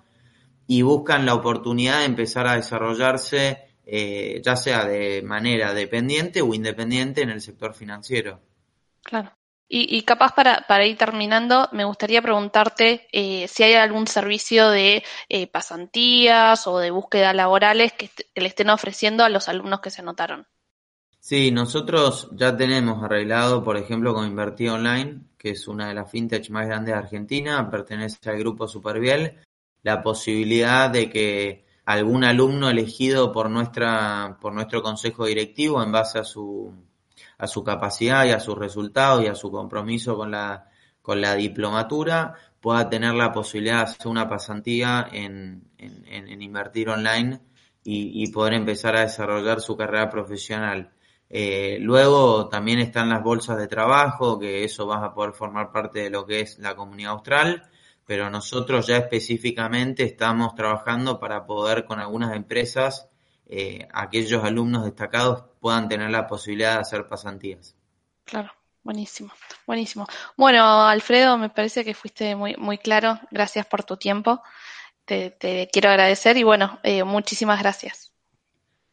y 0.67 0.83
buscan 0.83 1.25
la 1.25 1.33
oportunidad 1.33 1.99
de 1.99 2.05
empezar 2.05 2.47
a 2.47 2.55
desarrollarse 2.55 3.69
eh, 3.91 4.39
ya 4.45 4.55
sea 4.55 4.85
de 4.85 5.23
manera 5.23 5.73
dependiente 5.73 6.43
o 6.43 6.53
independiente 6.53 7.23
en 7.23 7.31
el 7.31 7.41
sector 7.41 7.73
financiero. 7.73 8.39
Claro. 9.01 9.31
Y, 9.71 10.01
capaz 10.01 10.33
para, 10.33 10.65
para, 10.67 10.87
ir 10.87 10.97
terminando, 10.97 11.69
me 11.73 11.85
gustaría 11.85 12.23
preguntarte 12.23 13.07
eh, 13.11 13.47
si 13.47 13.61
hay 13.61 13.75
algún 13.75 14.07
servicio 14.07 14.69
de 14.71 15.03
eh, 15.29 15.45
pasantías 15.45 16.65
o 16.65 16.79
de 16.79 16.89
búsqueda 16.89 17.33
laborales 17.33 17.93
que, 17.93 18.07
que 18.07 18.41
le 18.41 18.47
estén 18.47 18.71
ofreciendo 18.71 19.23
a 19.23 19.29
los 19.29 19.47
alumnos 19.47 19.79
que 19.79 19.91
se 19.91 20.01
anotaron. 20.01 20.47
Sí, 21.19 21.51
nosotros 21.51 22.29
ya 22.31 22.57
tenemos 22.57 23.03
arreglado, 23.03 23.63
por 23.63 23.77
ejemplo, 23.77 24.15
con 24.15 24.25
Invertir 24.25 24.71
Online, 24.71 25.21
que 25.37 25.51
es 25.51 25.67
una 25.67 25.89
de 25.89 25.93
las 25.93 26.09
fintech 26.09 26.49
más 26.49 26.65
grandes 26.65 26.95
de 26.95 26.99
Argentina, 26.99 27.69
pertenece 27.69 28.29
al 28.29 28.39
grupo 28.39 28.67
Superviel, 28.67 29.37
la 29.83 30.01
posibilidad 30.01 30.89
de 30.89 31.09
que 31.09 31.65
algún 31.85 32.23
alumno 32.23 32.69
elegido 32.69 33.31
por 33.31 33.49
nuestra 33.49 34.37
por 34.39 34.53
nuestro 34.53 34.81
consejo 34.81 35.25
directivo 35.25 35.81
en 35.81 35.91
base 35.91 36.19
a 36.19 36.23
su 36.23 36.73
a 37.39 37.47
su 37.47 37.63
capacidad 37.63 38.25
y 38.25 38.31
a 38.31 38.39
sus 38.39 38.57
resultados 38.57 39.23
y 39.23 39.27
a 39.27 39.33
su 39.33 39.49
compromiso 39.49 40.15
con 40.15 40.29
la, 40.29 40.69
con 41.01 41.21
la 41.21 41.33
diplomatura, 41.35 42.35
pueda 42.59 42.89
tener 42.89 43.15
la 43.15 43.31
posibilidad 43.31 43.77
de 43.77 43.83
hacer 43.83 44.07
una 44.07 44.27
pasantía 44.27 45.07
en, 45.11 45.63
en, 45.77 46.41
invertir 46.41 46.89
online 46.89 47.39
y, 47.83 48.23
y, 48.23 48.31
poder 48.31 48.53
empezar 48.53 48.95
a 48.95 49.01
desarrollar 49.01 49.61
su 49.61 49.75
carrera 49.77 50.09
profesional. 50.09 50.91
Eh, 51.29 51.77
luego 51.79 52.49
también 52.49 52.79
están 52.79 53.09
las 53.09 53.23
bolsas 53.23 53.57
de 53.57 53.67
trabajo, 53.67 54.37
que 54.37 54.63
eso 54.63 54.87
va 54.87 55.05
a 55.05 55.13
poder 55.13 55.33
formar 55.33 55.71
parte 55.71 55.99
de 55.99 56.09
lo 56.09 56.25
que 56.25 56.41
es 56.41 56.59
la 56.59 56.75
comunidad 56.75 57.13
austral, 57.13 57.63
pero 58.05 58.29
nosotros 58.29 58.87
ya 58.87 58.97
específicamente 58.97 60.03
estamos 60.03 60.55
trabajando 60.55 61.19
para 61.19 61.45
poder 61.45 61.85
con 61.85 61.99
algunas 61.99 62.35
empresas, 62.35 63.08
eh, 63.49 63.87
aquellos 63.91 64.43
alumnos 64.43 64.85
destacados 64.85 65.43
puedan 65.59 65.89
tener 65.89 66.09
la 66.11 66.27
posibilidad 66.27 66.75
de 66.75 66.81
hacer 66.81 67.07
pasantías. 67.07 67.75
Claro. 68.23 68.51
Buenísimo, 68.81 69.31
buenísimo. 69.67 70.07
Bueno, 70.37 70.87
Alfredo, 70.87 71.37
me 71.37 71.49
parece 71.49 71.83
que 71.83 71.93
fuiste 71.93 72.35
muy, 72.35 72.55
muy 72.55 72.77
claro. 72.77 73.19
Gracias 73.29 73.65
por 73.65 73.83
tu 73.83 73.97
tiempo. 73.97 74.41
Te, 75.05 75.69
quiero 75.71 75.89
agradecer 75.89 76.37
y 76.37 76.43
bueno, 76.43 76.79
eh, 76.83 77.03
muchísimas 77.03 77.59
gracias. 77.59 78.13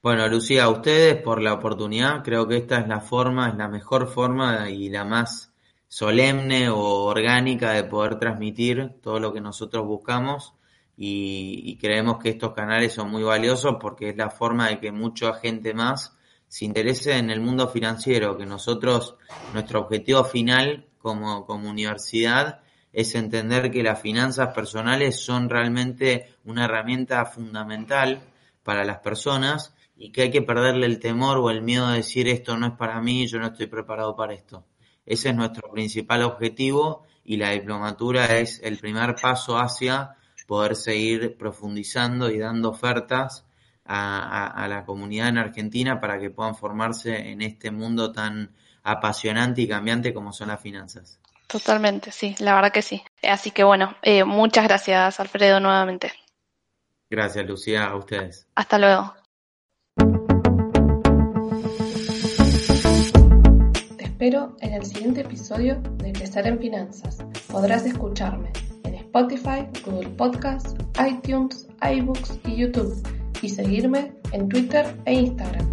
Bueno, 0.03 0.27
Lucía, 0.29 0.64
a 0.64 0.71
ustedes 0.71 1.23
por 1.23 1.40
la 1.40 1.53
oportunidad. 1.53 2.23
Creo 2.25 2.49
que 2.49 2.57
esta 2.57 2.79
es 2.79 2.88
la 2.88 3.01
forma, 3.01 3.49
es 3.49 3.55
la 3.55 3.69
mejor 3.69 4.09
forma 4.09 4.69
y 4.71 4.88
la 4.88 5.05
más 5.05 5.53
solemne 5.88 6.69
o 6.69 6.79
orgánica 6.79 7.73
de 7.73 7.85
poder 7.85 8.19
transmitir 8.19 9.01
todo 9.03 9.21
lo 9.21 9.33
que 9.33 9.40
nosotros 9.40 9.87
buscamos 9.87 10.55
y, 10.96 11.76
creemos 11.76 12.18
que 12.18 12.30
estos 12.30 12.52
canales 12.54 12.94
son 12.94 13.11
muy 13.11 13.22
valiosos 13.22 13.76
porque 13.80 14.11
es 14.11 14.16
la 14.16 14.30
forma 14.30 14.68
de 14.68 14.80
que 14.80 14.92
mucha 14.92 15.35
gente 15.35 15.74
más 15.74 16.16
se 16.48 16.64
interese 16.64 17.18
en 17.18 17.30
el 17.30 17.40
mundo 17.40 17.68
financiero, 17.68 18.38
que 18.38 18.46
nosotros, 18.46 19.16
nuestro 19.52 19.80
objetivo 19.80 20.24
final 20.24 20.87
como, 20.98 21.44
como 21.44 21.68
universidad 21.68 22.61
es 22.92 23.14
entender 23.14 23.70
que 23.70 23.82
las 23.82 24.00
finanzas 24.00 24.54
personales 24.54 25.20
son 25.20 25.50
realmente 25.50 26.35
una 26.44 26.64
herramienta 26.64 27.26
fundamental 27.26 28.22
para 28.62 28.85
las 28.85 28.98
personas 29.00 29.74
y 29.98 30.12
que 30.12 30.22
hay 30.22 30.30
que 30.30 30.42
perderle 30.42 30.87
el 30.87 30.98
temor 30.98 31.38
o 31.38 31.50
el 31.50 31.62
miedo 31.62 31.88
de 31.88 31.98
decir 31.98 32.26
esto 32.28 32.56
no 32.56 32.68
es 32.68 32.72
para 32.72 33.00
mí, 33.02 33.26
yo 33.26 33.38
no 33.38 33.48
estoy 33.48 33.66
preparado 33.66 34.16
para 34.16 34.32
esto. 34.32 34.64
Ese 35.04 35.28
es 35.28 35.37
nuestro 35.37 35.70
principal 35.70 36.22
objetivo 36.22 37.04
y 37.24 37.37
la 37.37 37.50
diplomatura 37.50 38.38
es 38.38 38.61
el 38.62 38.78
primer 38.78 39.14
paso 39.14 39.59
hacia 39.59 40.15
poder 40.46 40.76
seguir 40.76 41.37
profundizando 41.37 42.30
y 42.30 42.38
dando 42.38 42.70
ofertas 42.70 43.44
a, 43.85 44.66
la 44.68 44.85
comunidad 44.85 45.28
en 45.28 45.38
Argentina 45.38 46.00
para 46.00 46.18
que 46.18 46.30
puedan 46.30 46.56
formarse 46.56 47.30
en 47.30 47.42
este 47.42 47.70
mundo 47.70 48.12
tan 48.12 48.50
apasionante 48.82 49.62
y 49.62 49.68
cambiante 49.68 50.12
como 50.12 50.32
son 50.32 50.48
las 50.48 50.61
finanzas. 50.61 51.20
Totalmente, 51.46 52.11
sí, 52.11 52.35
la 52.40 52.54
verdad 52.54 52.72
que 52.72 52.82
sí. 52.82 53.02
Así 53.22 53.52
que 53.52 53.62
bueno, 53.62 53.96
eh, 54.02 54.24
muchas 54.24 54.64
gracias 54.64 55.20
Alfredo 55.20 55.61
nuevamente. 55.61 56.12
Gracias 57.09 57.46
Lucía, 57.46 57.87
a 57.87 57.96
ustedes. 57.96 58.48
Hasta 58.56 58.78
luego. 58.78 59.14
Te 63.96 64.04
espero 64.04 64.56
en 64.61 64.72
el 64.74 64.85
siguiente 64.85 65.20
episodio 65.20 65.76
de 65.98 66.12
Crecer 66.12 66.48
en 66.48 66.59
Finanzas. 66.59 67.18
Podrás 67.48 67.87
escucharme 67.87 68.50
Spotify, 69.16 69.66
Google 69.83 70.11
Podcasts, 70.11 70.74
iTunes, 71.00 71.66
iBooks 71.81 72.38
y 72.44 72.57
YouTube 72.57 73.02
y 73.40 73.48
seguirme 73.48 74.12
en 74.33 74.46
Twitter 74.50 74.85
e 75.07 75.14
Instagram. 75.14 75.66